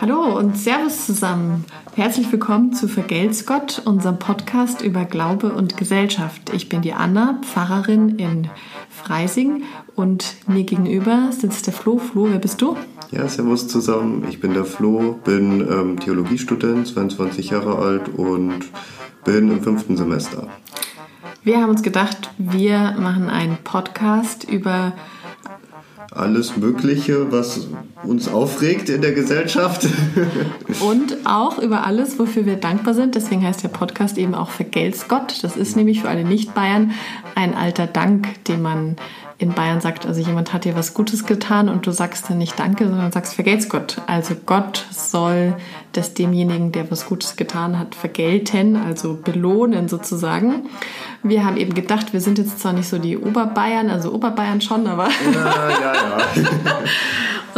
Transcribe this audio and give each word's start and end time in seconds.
Hallo 0.00 0.38
und 0.38 0.56
Servus 0.56 1.06
zusammen. 1.06 1.64
Herzlich 1.96 2.30
willkommen 2.30 2.72
zu 2.72 2.86
Vergelt's 2.86 3.46
Gott, 3.46 3.82
unserem 3.84 4.20
Podcast 4.20 4.80
über 4.80 5.04
Glaube 5.04 5.52
und 5.52 5.76
Gesellschaft. 5.76 6.52
Ich 6.54 6.68
bin 6.68 6.82
die 6.82 6.92
Anna, 6.92 7.40
Pfarrerin 7.42 8.10
in 8.10 8.48
Freising 8.88 9.64
und 9.96 10.36
mir 10.46 10.62
gegenüber 10.62 11.30
sitzt 11.32 11.66
der 11.66 11.74
Flo. 11.74 11.98
Flo, 11.98 12.28
wer 12.30 12.38
bist 12.38 12.62
du? 12.62 12.76
Ja, 13.10 13.26
Servus 13.26 13.66
zusammen. 13.66 14.24
Ich 14.28 14.38
bin 14.38 14.54
der 14.54 14.64
Flo, 14.64 15.18
bin 15.24 15.62
ähm, 15.62 15.98
Theologiestudent, 15.98 16.86
22 16.86 17.50
Jahre 17.50 17.76
alt 17.78 18.08
und 18.16 18.60
bin 19.24 19.50
im 19.50 19.62
fünften 19.62 19.96
Semester. 19.96 20.46
Wir 21.42 21.60
haben 21.60 21.70
uns 21.70 21.82
gedacht, 21.82 22.30
wir 22.38 22.94
machen 22.98 23.28
einen 23.28 23.58
Podcast 23.64 24.44
über 24.44 24.92
alles 26.10 26.56
Mögliche, 26.56 27.30
was 27.30 27.68
uns 28.02 28.28
aufregt 28.28 28.88
in 28.88 29.02
der 29.02 29.12
Gesellschaft. 29.12 29.86
Und 30.80 31.18
auch 31.24 31.58
über 31.58 31.86
alles, 31.86 32.18
wofür 32.18 32.46
wir 32.46 32.56
dankbar 32.56 32.94
sind. 32.94 33.14
Deswegen 33.14 33.44
heißt 33.44 33.62
der 33.62 33.68
Podcast 33.68 34.16
eben 34.18 34.34
auch 34.34 34.50
Vergelt's 34.50 35.08
Gott. 35.08 35.42
Das 35.42 35.56
ist 35.56 35.76
nämlich 35.76 36.00
für 36.00 36.08
alle 36.08 36.24
Nicht-Bayern 36.24 36.92
ein 37.34 37.54
alter 37.54 37.86
Dank, 37.86 38.44
den 38.44 38.62
man 38.62 38.96
in 39.38 39.52
Bayern 39.52 39.80
sagt, 39.80 40.04
also 40.04 40.20
jemand 40.20 40.52
hat 40.52 40.64
dir 40.64 40.74
was 40.74 40.94
Gutes 40.94 41.24
getan 41.24 41.68
und 41.68 41.86
du 41.86 41.92
sagst 41.92 42.28
dann 42.28 42.38
nicht 42.38 42.58
Danke, 42.58 42.88
sondern 42.88 43.12
sagst 43.12 43.34
Vergelt's 43.34 43.68
Gott. 43.68 44.02
Also 44.08 44.34
Gott 44.34 44.84
soll 44.90 45.56
das 45.92 46.14
demjenigen, 46.14 46.72
der 46.72 46.90
was 46.90 47.06
Gutes 47.06 47.36
getan 47.36 47.78
hat, 47.78 47.94
vergelten, 47.94 48.76
also 48.76 49.14
belohnen 49.14 49.88
sozusagen. 49.88 50.68
Wir 51.22 51.44
haben 51.44 51.56
eben 51.56 51.74
gedacht, 51.74 52.12
wir 52.12 52.20
sind 52.20 52.38
jetzt 52.38 52.60
zwar 52.60 52.72
nicht 52.72 52.88
so 52.88 52.98
die 52.98 53.16
Oberbayern, 53.16 53.90
also 53.90 54.12
Oberbayern 54.12 54.60
schon, 54.60 54.86
aber 54.86 55.08
ja, 55.08 55.70
ja, 55.70 55.94
ja. 55.94 56.18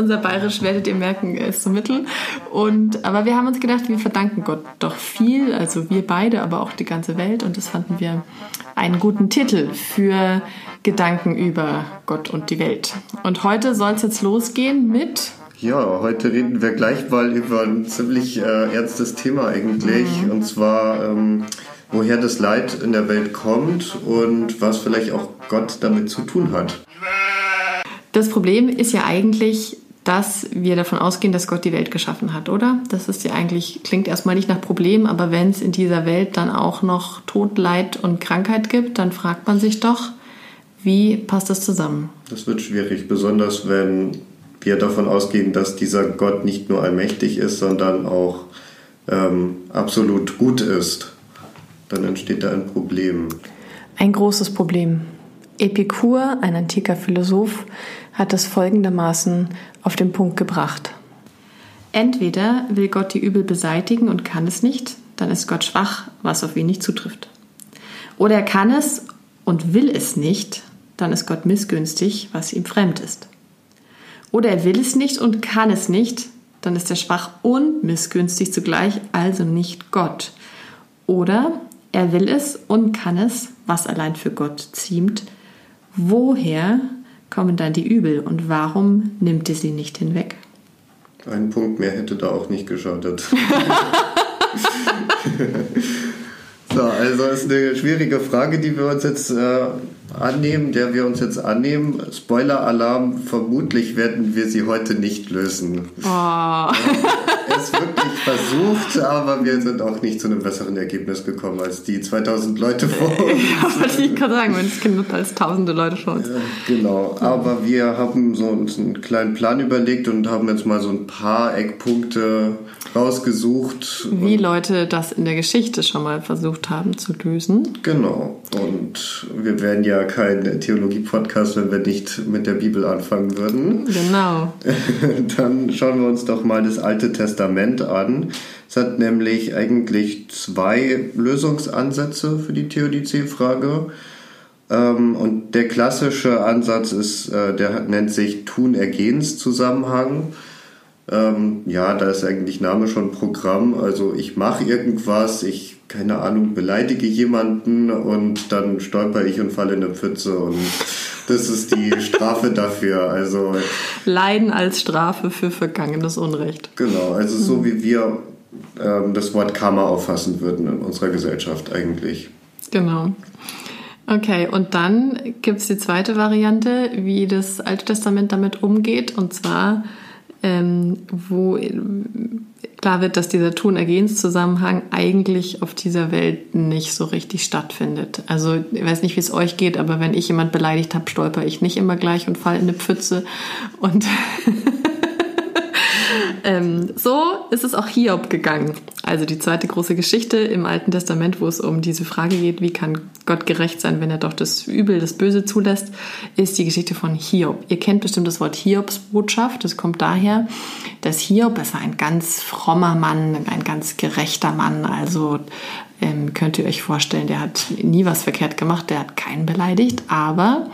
unser 0.00 0.16
Bayerisch 0.16 0.62
werdet 0.62 0.86
ihr 0.86 0.94
merken, 0.94 1.36
ist 1.36 1.62
so 1.62 1.70
mittel. 1.70 2.06
Und, 2.50 3.04
aber 3.04 3.24
wir 3.24 3.36
haben 3.36 3.46
uns 3.46 3.60
gedacht, 3.60 3.88
wir 3.88 3.98
verdanken 3.98 4.44
Gott 4.44 4.64
doch 4.78 4.94
viel, 4.94 5.54
also 5.54 5.90
wir 5.90 6.06
beide, 6.06 6.42
aber 6.42 6.60
auch 6.60 6.72
die 6.72 6.84
ganze 6.84 7.16
Welt. 7.16 7.42
Und 7.42 7.56
das 7.56 7.68
fanden 7.68 8.00
wir 8.00 8.22
einen 8.74 8.98
guten 8.98 9.30
Titel 9.30 9.72
für 9.72 10.42
Gedanken 10.82 11.36
über 11.36 11.84
Gott 12.06 12.30
und 12.30 12.50
die 12.50 12.58
Welt. 12.58 12.94
Und 13.22 13.44
heute 13.44 13.74
soll 13.74 13.92
es 13.92 14.02
jetzt 14.02 14.22
losgehen 14.22 14.88
mit. 14.88 15.32
Ja, 15.62 16.00
heute 16.00 16.32
reden 16.32 16.62
wir 16.62 16.70
gleich 16.70 17.10
mal 17.10 17.36
über 17.36 17.62
ein 17.62 17.84
ziemlich 17.84 18.38
äh, 18.38 18.74
ernstes 18.74 19.14
Thema 19.14 19.48
eigentlich. 19.48 20.08
Mhm. 20.24 20.30
Und 20.30 20.42
zwar, 20.42 21.04
ähm, 21.04 21.44
woher 21.92 22.16
das 22.16 22.38
Leid 22.38 22.82
in 22.82 22.92
der 22.92 23.08
Welt 23.08 23.34
kommt 23.34 23.94
und 24.06 24.62
was 24.62 24.78
vielleicht 24.78 25.12
auch 25.12 25.28
Gott 25.50 25.76
damit 25.82 26.08
zu 26.08 26.22
tun 26.22 26.52
hat. 26.52 26.80
Das 28.12 28.30
Problem 28.30 28.70
ist 28.70 28.92
ja 28.92 29.04
eigentlich, 29.04 29.76
dass 30.04 30.46
wir 30.50 30.76
davon 30.76 30.98
ausgehen, 30.98 31.30
dass 31.30 31.46
Gott 31.46 31.66
die 31.66 31.72
Welt 31.72 31.90
geschaffen 31.90 32.32
hat, 32.32 32.48
oder? 32.48 32.78
Das 32.88 33.10
ist 33.10 33.22
ja 33.24 33.34
eigentlich, 33.34 33.80
klingt 33.84 34.08
erstmal 34.08 34.36
nicht 34.36 34.48
nach 34.48 34.62
Problem, 34.62 35.04
aber 35.04 35.30
wenn 35.30 35.50
es 35.50 35.60
in 35.60 35.72
dieser 35.72 36.06
Welt 36.06 36.38
dann 36.38 36.48
auch 36.48 36.80
noch 36.80 37.20
Tod, 37.26 37.58
Leid 37.58 37.98
und 38.02 38.18
Krankheit 38.18 38.70
gibt, 38.70 38.98
dann 38.98 39.12
fragt 39.12 39.46
man 39.46 39.60
sich 39.60 39.80
doch, 39.80 40.08
wie 40.82 41.18
passt 41.18 41.50
das 41.50 41.60
zusammen? 41.60 42.08
Das 42.30 42.46
wird 42.46 42.62
schwierig, 42.62 43.08
besonders 43.08 43.68
wenn 43.68 44.22
wir 44.60 44.76
davon 44.76 45.08
ausgehen, 45.08 45.52
dass 45.52 45.76
dieser 45.76 46.04
Gott 46.04 46.44
nicht 46.44 46.68
nur 46.68 46.82
allmächtig 46.82 47.38
ist, 47.38 47.58
sondern 47.58 48.06
auch 48.06 48.44
ähm, 49.08 49.56
absolut 49.70 50.38
gut 50.38 50.60
ist. 50.60 51.12
Dann 51.88 52.04
entsteht 52.04 52.42
da 52.42 52.52
ein 52.52 52.66
Problem. 52.66 53.28
Ein 53.96 54.12
großes 54.12 54.54
Problem. 54.54 55.02
Epikur, 55.58 56.38
ein 56.40 56.56
antiker 56.56 56.96
Philosoph, 56.96 57.66
hat 58.12 58.32
es 58.32 58.46
folgendermaßen 58.46 59.48
auf 59.82 59.96
den 59.96 60.12
Punkt 60.12 60.36
gebracht. 60.36 60.92
Entweder 61.92 62.66
will 62.70 62.88
Gott 62.88 63.14
die 63.14 63.18
Übel 63.18 63.42
beseitigen 63.42 64.08
und 64.08 64.24
kann 64.24 64.46
es 64.46 64.62
nicht, 64.62 64.96
dann 65.16 65.30
ist 65.30 65.48
Gott 65.48 65.64
schwach, 65.64 66.08
was 66.22 66.44
auf 66.44 66.56
ihn 66.56 66.66
nicht 66.66 66.82
zutrifft. 66.82 67.28
Oder 68.16 68.36
er 68.36 68.42
kann 68.42 68.70
es 68.70 69.06
und 69.44 69.74
will 69.74 69.90
es 69.90 70.16
nicht, 70.16 70.62
dann 70.96 71.12
ist 71.12 71.26
Gott 71.26 71.46
missgünstig, 71.46 72.28
was 72.32 72.52
ihm 72.52 72.64
fremd 72.64 73.00
ist. 73.00 73.28
Oder 74.32 74.50
er 74.50 74.64
will 74.64 74.78
es 74.78 74.96
nicht 74.96 75.18
und 75.18 75.42
kann 75.42 75.70
es 75.70 75.88
nicht, 75.88 76.26
dann 76.60 76.76
ist 76.76 76.90
er 76.90 76.96
schwach 76.96 77.30
und 77.42 77.82
missgünstig 77.82 78.52
zugleich, 78.52 79.00
also 79.12 79.44
nicht 79.44 79.90
Gott. 79.90 80.32
Oder 81.06 81.60
er 81.92 82.12
will 82.12 82.28
es 82.28 82.58
und 82.68 82.92
kann 82.92 83.18
es, 83.18 83.48
was 83.66 83.86
allein 83.86 84.14
für 84.14 84.30
Gott 84.30 84.60
ziemt. 84.72 85.24
Woher 85.96 86.80
kommen 87.30 87.56
dann 87.56 87.72
die 87.72 87.86
Übel 87.86 88.20
und 88.20 88.48
warum 88.48 89.12
nimmt 89.20 89.48
er 89.48 89.54
sie 89.54 89.70
nicht 89.70 89.98
hinweg? 89.98 90.36
Ein 91.30 91.50
Punkt 91.50 91.80
mehr 91.80 91.90
hätte 91.90 92.16
da 92.16 92.28
auch 92.28 92.48
nicht 92.48 92.66
geschadet. 92.66 93.26
so, 96.74 96.82
also 96.82 97.24
ist 97.26 97.50
eine 97.50 97.76
schwierige 97.76 98.20
Frage, 98.20 98.58
die 98.58 98.76
wir 98.76 98.86
uns 98.86 99.02
jetzt 99.04 99.30
äh, 99.30 99.66
annehmen, 100.18 100.72
der 100.72 100.94
wir 100.94 101.06
uns 101.06 101.20
jetzt 101.20 101.38
annehmen. 101.38 102.02
Spoiler-Alarm, 102.12 103.18
vermutlich 103.18 103.96
werden 103.96 104.34
wir 104.34 104.48
sie 104.48 104.66
heute 104.66 104.94
nicht 104.94 105.30
lösen. 105.30 105.88
Oh. 106.04 106.66
Es 107.56 107.72
versucht, 108.50 108.98
aber 108.98 109.44
wir 109.44 109.60
sind 109.60 109.82
auch 109.82 110.02
nicht 110.02 110.20
zu 110.20 110.26
einem 110.28 110.40
besseren 110.40 110.76
Ergebnis 110.76 111.24
gekommen 111.24 111.60
als 111.60 111.82
die 111.82 112.00
2000 112.00 112.58
Leute 112.58 112.88
vor 112.88 113.08
uns. 113.24 113.42
Ja, 113.42 113.80
wollte 113.80 114.02
ich 114.02 114.14
gerade 114.14 114.34
sagen, 114.34 114.54
es 114.60 114.80
gibt 114.80 115.12
als 115.12 115.34
tausende 115.34 115.72
Leute 115.72 115.96
vor 115.96 116.14
uns. 116.14 116.28
Ja, 116.28 116.34
genau, 116.66 117.16
aber 117.20 117.64
wir 117.64 117.96
haben 117.96 118.34
so 118.34 118.46
uns 118.46 118.78
einen 118.78 119.00
kleinen 119.00 119.34
Plan 119.34 119.60
überlegt 119.60 120.08
und 120.08 120.28
haben 120.28 120.48
jetzt 120.48 120.66
mal 120.66 120.80
so 120.80 120.90
ein 120.90 121.06
paar 121.06 121.56
Eckpunkte 121.56 122.58
rausgesucht. 122.94 124.08
Wie 124.10 124.36
Leute 124.36 124.86
das 124.86 125.12
in 125.12 125.24
der 125.24 125.34
Geschichte 125.34 125.82
schon 125.82 126.02
mal 126.02 126.22
versucht 126.22 126.70
haben 126.70 126.98
zu 126.98 127.12
lösen. 127.22 127.78
Genau, 127.82 128.40
und 128.54 129.26
wir 129.36 129.60
werden 129.60 129.84
ja 129.84 130.04
kein 130.04 130.60
Theologie-Podcast, 130.60 131.56
wenn 131.56 131.70
wir 131.70 131.78
nicht 131.78 132.26
mit 132.26 132.46
der 132.46 132.54
Bibel 132.54 132.84
anfangen 132.84 133.36
würden. 133.36 133.84
Genau. 133.86 134.52
Dann 135.36 135.70
schauen 135.72 136.00
wir 136.00 136.08
uns 136.08 136.24
doch 136.24 136.42
mal 136.42 136.62
das 136.62 136.78
Alte 136.78 137.12
Testament 137.12 137.82
an. 137.82 138.32
Es 138.70 138.76
hat 138.76 139.00
nämlich 139.00 139.56
eigentlich 139.56 140.30
zwei 140.30 141.10
Lösungsansätze 141.16 142.38
für 142.38 142.52
die 142.52 142.68
Theodizee-Frage. 142.68 143.86
Ähm, 144.70 145.16
und 145.16 145.56
der 145.56 145.66
klassische 145.66 146.44
Ansatz 146.44 146.92
ist, 146.92 147.30
äh, 147.30 147.56
der 147.56 147.80
nennt 147.80 148.12
sich 148.12 148.44
Tun-Ergehens-Zusammenhang. 148.44 150.34
Ähm, 151.10 151.62
ja, 151.66 151.94
da 151.94 152.10
ist 152.10 152.22
eigentlich 152.22 152.60
Name 152.60 152.86
schon 152.86 153.10
Programm. 153.10 153.74
Also 153.74 154.14
ich 154.14 154.36
mache 154.36 154.62
irgendwas, 154.62 155.42
ich 155.42 155.78
keine 155.88 156.20
Ahnung, 156.20 156.54
beleidige 156.54 157.06
jemanden 157.06 157.90
und 157.90 158.52
dann 158.52 158.78
stolper 158.78 159.24
ich 159.24 159.40
und 159.40 159.52
falle 159.52 159.74
in 159.74 159.82
eine 159.82 159.92
Pfütze 159.92 160.38
und 160.38 160.54
das 161.26 161.48
ist 161.48 161.74
die 161.74 161.92
Strafe 162.00 162.50
dafür. 162.50 163.10
Also 163.10 163.56
Leiden 164.04 164.52
als 164.52 164.80
Strafe 164.80 165.32
für 165.32 165.50
vergangenes 165.50 166.16
Unrecht. 166.16 166.70
Genau, 166.76 167.14
also 167.14 167.36
so 167.36 167.56
mhm. 167.56 167.64
wie 167.64 167.82
wir 167.82 168.18
ähm, 168.82 169.14
das 169.14 169.34
Wort 169.34 169.54
Karma 169.54 169.84
auffassen 169.84 170.40
würden 170.40 170.66
in 170.66 170.78
unserer 170.78 171.10
Gesellschaft 171.10 171.72
eigentlich. 171.72 172.30
Genau. 172.70 173.12
Okay, 174.06 174.48
und 174.48 174.74
dann 174.74 175.20
gibt 175.40 175.60
es 175.60 175.68
die 175.68 175.78
zweite 175.78 176.16
Variante, 176.16 176.90
wie 176.94 177.26
das 177.26 177.60
Alte 177.60 177.84
Testament 177.84 178.32
damit 178.32 178.62
umgeht, 178.62 179.16
und 179.16 179.32
zwar 179.32 179.84
ähm, 180.42 180.98
wo 181.10 181.58
klar 182.80 183.00
wird, 183.00 183.16
dass 183.16 183.28
dieser 183.28 183.54
Tun-Ergehens-Zusammenhang 183.54 184.82
eigentlich 184.90 185.62
auf 185.62 185.74
dieser 185.74 186.10
Welt 186.12 186.54
nicht 186.54 186.94
so 186.94 187.04
richtig 187.04 187.44
stattfindet. 187.44 188.22
Also 188.26 188.64
ich 188.72 188.84
weiß 188.84 189.02
nicht, 189.02 189.16
wie 189.16 189.20
es 189.20 189.32
euch 189.32 189.56
geht, 189.56 189.76
aber 189.76 190.00
wenn 190.00 190.14
ich 190.14 190.28
jemand 190.28 190.50
beleidigt 190.52 190.94
habe, 190.94 191.10
stolper 191.10 191.44
ich 191.44 191.60
nicht 191.60 191.76
immer 191.76 191.96
gleich 191.96 192.26
und 192.26 192.38
falle 192.38 192.56
in 192.58 192.62
eine 192.62 192.72
Pfütze. 192.72 193.24
Und 193.80 194.06
ähm, 196.44 196.92
so 196.96 197.22
ist 197.50 197.64
es 197.64 197.74
auch 197.74 197.86
Hiob 197.86 198.30
gegangen. 198.30 198.74
Also 199.02 199.24
die 199.24 199.38
zweite 199.38 199.66
große 199.66 199.94
Geschichte 199.94 200.36
im 200.36 200.66
Alten 200.66 200.90
Testament, 200.90 201.40
wo 201.40 201.46
es 201.46 201.60
um 201.60 201.80
diese 201.80 202.04
Frage 202.04 202.36
geht, 202.36 202.60
wie 202.60 202.72
kann 202.72 203.00
Gott 203.26 203.46
gerecht 203.46 203.80
sein, 203.80 204.00
wenn 204.00 204.10
er 204.10 204.18
doch 204.18 204.32
das 204.32 204.66
Übel, 204.66 205.00
das 205.00 205.14
Böse 205.14 205.44
zulässt, 205.44 205.92
ist 206.36 206.58
die 206.58 206.64
Geschichte 206.64 206.94
von 206.94 207.14
Hiob. 207.14 207.64
Ihr 207.68 207.78
kennt 207.78 208.00
bestimmt 208.00 208.26
das 208.26 208.40
Wort 208.40 208.56
Hiobsbotschaft. 208.56 209.64
Das 209.64 209.76
kommt 209.76 210.02
daher, 210.02 210.48
dass 211.00 211.18
Hiob, 211.18 211.58
es 211.58 211.74
war 211.74 211.80
ein 211.80 211.96
ganz 211.96 212.42
frommer 212.42 212.94
Mann, 212.94 213.36
ein 213.50 213.64
ganz 213.64 213.96
gerechter 213.96 214.52
Mann. 214.52 214.84
Also 214.84 215.40
ähm, 216.00 216.34
könnt 216.34 216.58
ihr 216.58 216.66
euch 216.66 216.82
vorstellen, 216.82 217.26
der 217.26 217.40
hat 217.40 217.66
nie 217.82 218.04
was 218.04 218.22
verkehrt 218.22 218.56
gemacht, 218.56 218.90
der 218.90 219.00
hat 219.00 219.16
keinen 219.16 219.46
beleidigt, 219.46 220.02
aber 220.08 220.70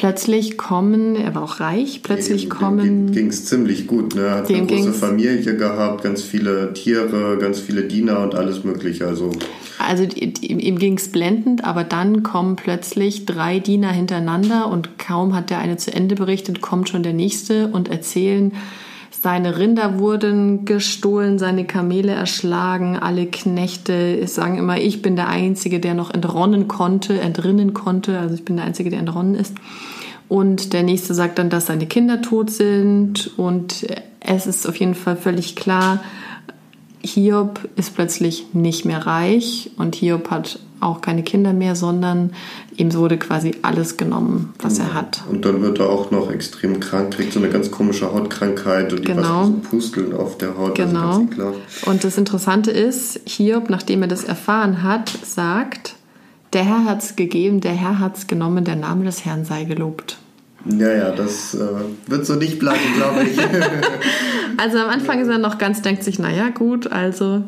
plötzlich 0.00 0.56
kommen, 0.56 1.14
er 1.14 1.34
war 1.34 1.42
auch 1.42 1.60
reich, 1.60 2.00
plötzlich 2.02 2.44
dem, 2.44 2.48
kommen. 2.48 3.12
ging 3.12 3.26
es 3.26 3.44
ziemlich 3.44 3.86
gut, 3.86 4.14
ne? 4.14 4.22
Er 4.22 4.34
hat 4.36 4.48
eine 4.50 4.66
große 4.66 4.94
Familie 4.94 5.56
gehabt, 5.56 6.02
ganz 6.02 6.22
viele 6.22 6.72
Tiere, 6.72 7.36
ganz 7.38 7.60
viele 7.60 7.82
Diener 7.82 8.20
und 8.20 8.34
alles 8.34 8.64
Mögliche. 8.64 9.06
Also, 9.06 9.30
also 9.78 10.04
ihm 10.04 10.78
ging 10.78 10.96
es 10.96 11.12
blendend, 11.12 11.64
aber 11.64 11.84
dann 11.84 12.22
kommen 12.22 12.56
plötzlich 12.56 13.26
drei 13.26 13.58
Diener 13.58 13.92
hintereinander 13.92 14.68
und 14.68 14.98
kaum 14.98 15.34
hat 15.34 15.50
der 15.50 15.58
eine 15.58 15.76
zu 15.76 15.92
Ende 15.92 16.14
berichtet, 16.14 16.62
kommt 16.62 16.88
schon 16.88 17.02
der 17.02 17.12
nächste 17.12 17.66
und 17.68 17.90
erzählen 17.90 18.52
seine 19.22 19.58
Rinder 19.58 19.98
wurden 19.98 20.64
gestohlen, 20.64 21.38
seine 21.38 21.66
Kamele 21.66 22.12
erschlagen, 22.12 22.96
alle 22.96 23.26
Knechte 23.26 24.26
sagen 24.26 24.56
immer, 24.56 24.78
ich 24.78 25.02
bin 25.02 25.14
der 25.14 25.28
Einzige, 25.28 25.78
der 25.78 25.92
noch 25.92 26.10
entronnen 26.10 26.68
konnte, 26.68 27.20
entrinnen 27.20 27.74
konnte, 27.74 28.18
also 28.18 28.34
ich 28.34 28.44
bin 28.44 28.56
der 28.56 28.64
Einzige, 28.64 28.88
der 28.88 29.00
entronnen 29.00 29.34
ist. 29.34 29.54
Und 30.28 30.72
der 30.72 30.84
nächste 30.84 31.12
sagt 31.12 31.38
dann, 31.38 31.50
dass 31.50 31.66
seine 31.66 31.86
Kinder 31.86 32.22
tot 32.22 32.50
sind 32.50 33.30
und 33.36 33.86
es 34.20 34.46
ist 34.46 34.66
auf 34.66 34.76
jeden 34.76 34.94
Fall 34.94 35.16
völlig 35.16 35.54
klar, 35.54 36.00
Hiob 37.02 37.68
ist 37.76 37.94
plötzlich 37.94 38.46
nicht 38.54 38.84
mehr 38.84 39.06
reich 39.06 39.70
und 39.76 39.96
Hiob 39.96 40.30
hat 40.30 40.60
auch 40.80 41.00
keine 41.00 41.22
Kinder 41.22 41.52
mehr, 41.52 41.76
sondern 41.76 42.32
ihm 42.76 42.94
wurde 42.94 43.18
quasi 43.18 43.54
alles 43.62 43.96
genommen, 43.96 44.52
was 44.60 44.78
er 44.78 44.94
hat. 44.94 45.22
Und 45.30 45.44
dann 45.44 45.62
wird 45.62 45.78
er 45.78 45.88
auch 45.88 46.10
noch 46.10 46.30
extrem 46.30 46.80
krank, 46.80 47.14
kriegt 47.14 47.32
so 47.32 47.38
eine 47.38 47.48
ganz 47.48 47.70
komische 47.70 48.12
Hautkrankheit 48.12 48.92
und 48.92 49.00
die 49.00 49.12
genau. 49.12 49.46
so 49.46 49.52
Pusteln 49.70 50.12
auf 50.14 50.38
der 50.38 50.56
Haut. 50.56 50.78
Also 50.80 50.92
genau. 50.92 51.26
Also 51.30 51.90
und 51.90 52.04
das 52.04 52.18
Interessante 52.18 52.70
ist, 52.70 53.20
Hiob, 53.26 53.70
nachdem 53.70 54.02
er 54.02 54.08
das 54.08 54.24
erfahren 54.24 54.82
hat, 54.82 55.10
sagt, 55.24 55.94
der 56.52 56.64
Herr 56.64 56.84
hat 56.84 57.02
es 57.02 57.16
gegeben, 57.16 57.60
der 57.60 57.72
Herr 57.72 57.98
hat 57.98 58.16
es 58.16 58.26
genommen, 58.26 58.64
der 58.64 58.76
Name 58.76 59.04
des 59.04 59.24
Herrn 59.24 59.44
sei 59.44 59.64
gelobt. 59.64 60.18
Ja, 60.66 60.92
ja, 60.92 61.10
das 61.12 61.54
äh, 61.54 61.58
wird 62.06 62.26
so 62.26 62.34
nicht 62.34 62.58
bleiben, 62.58 62.80
glaube 62.96 63.24
ich. 63.24 63.38
also 64.58 64.78
am 64.78 64.90
Anfang 64.90 65.20
ist 65.20 65.28
er 65.28 65.38
noch 65.38 65.58
ganz, 65.58 65.80
denkt 65.80 66.04
sich, 66.04 66.18
naja, 66.18 66.50
gut, 66.50 66.90
also 66.92 67.44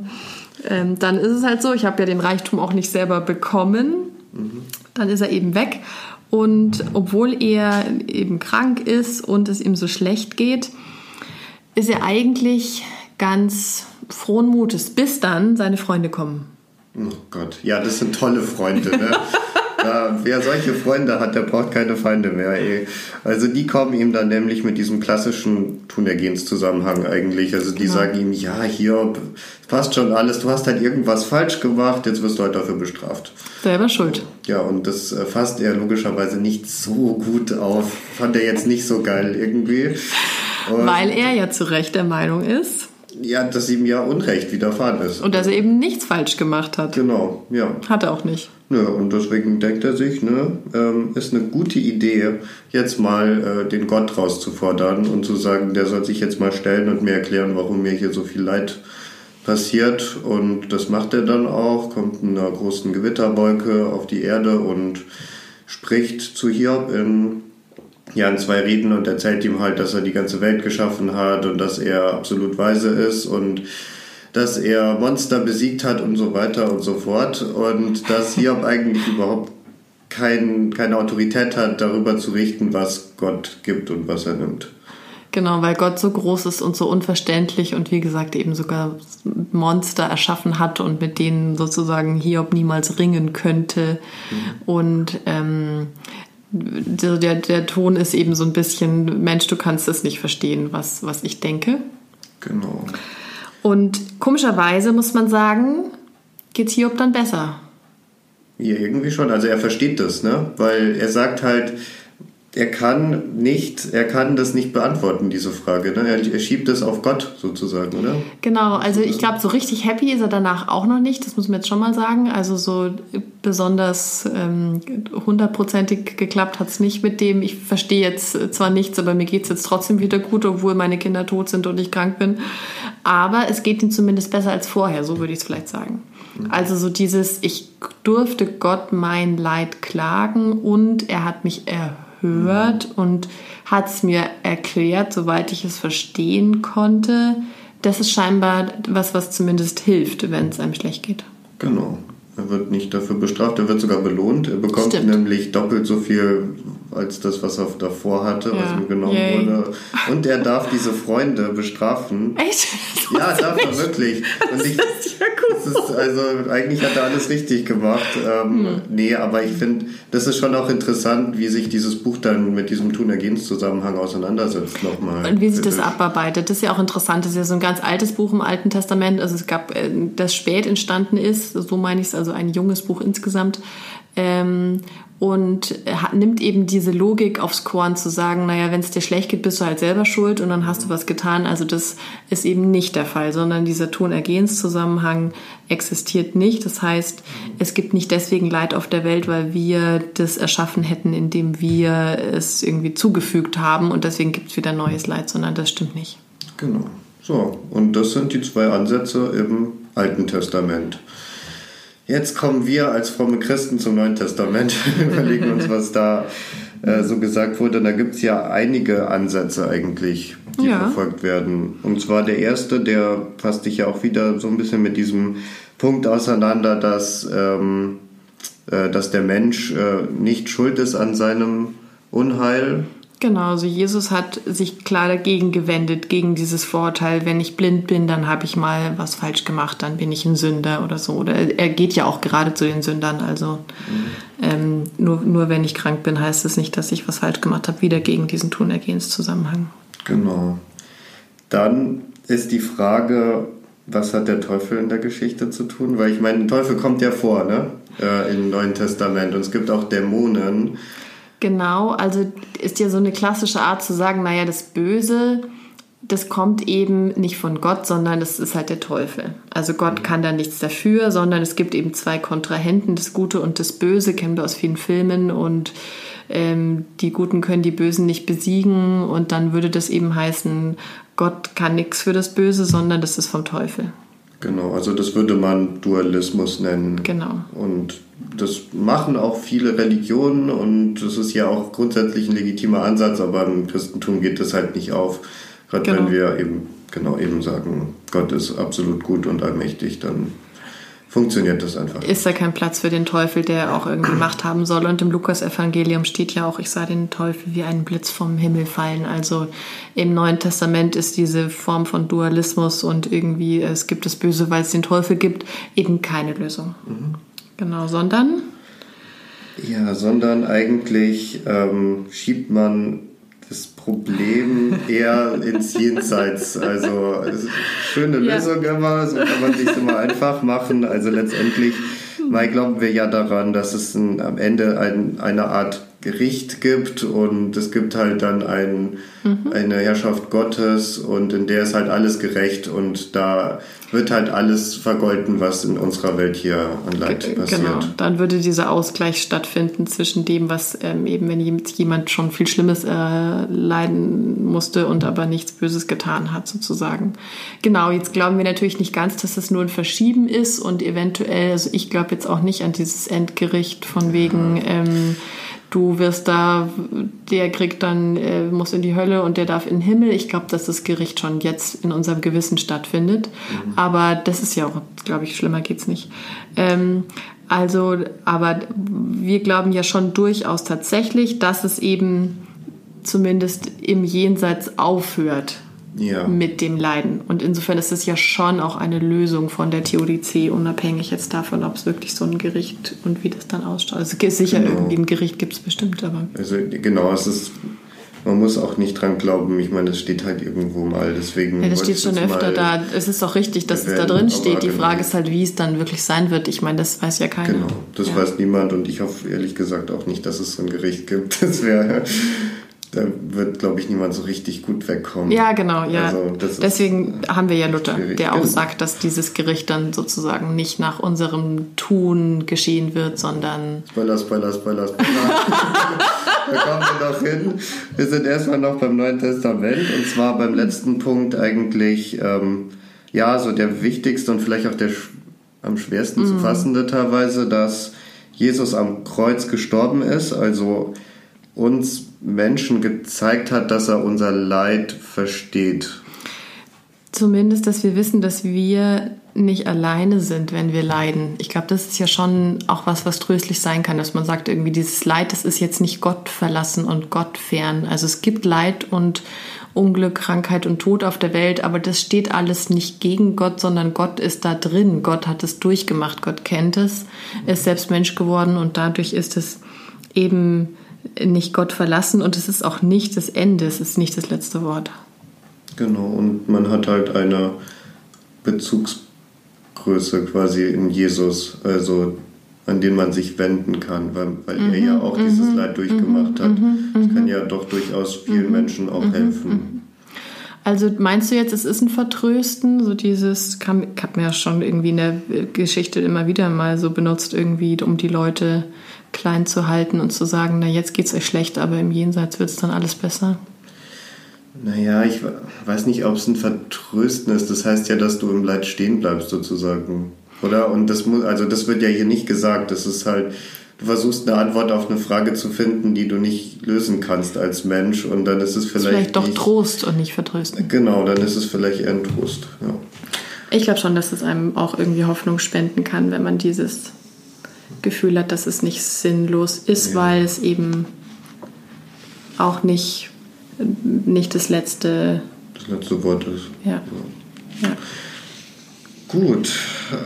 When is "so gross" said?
85.98-86.44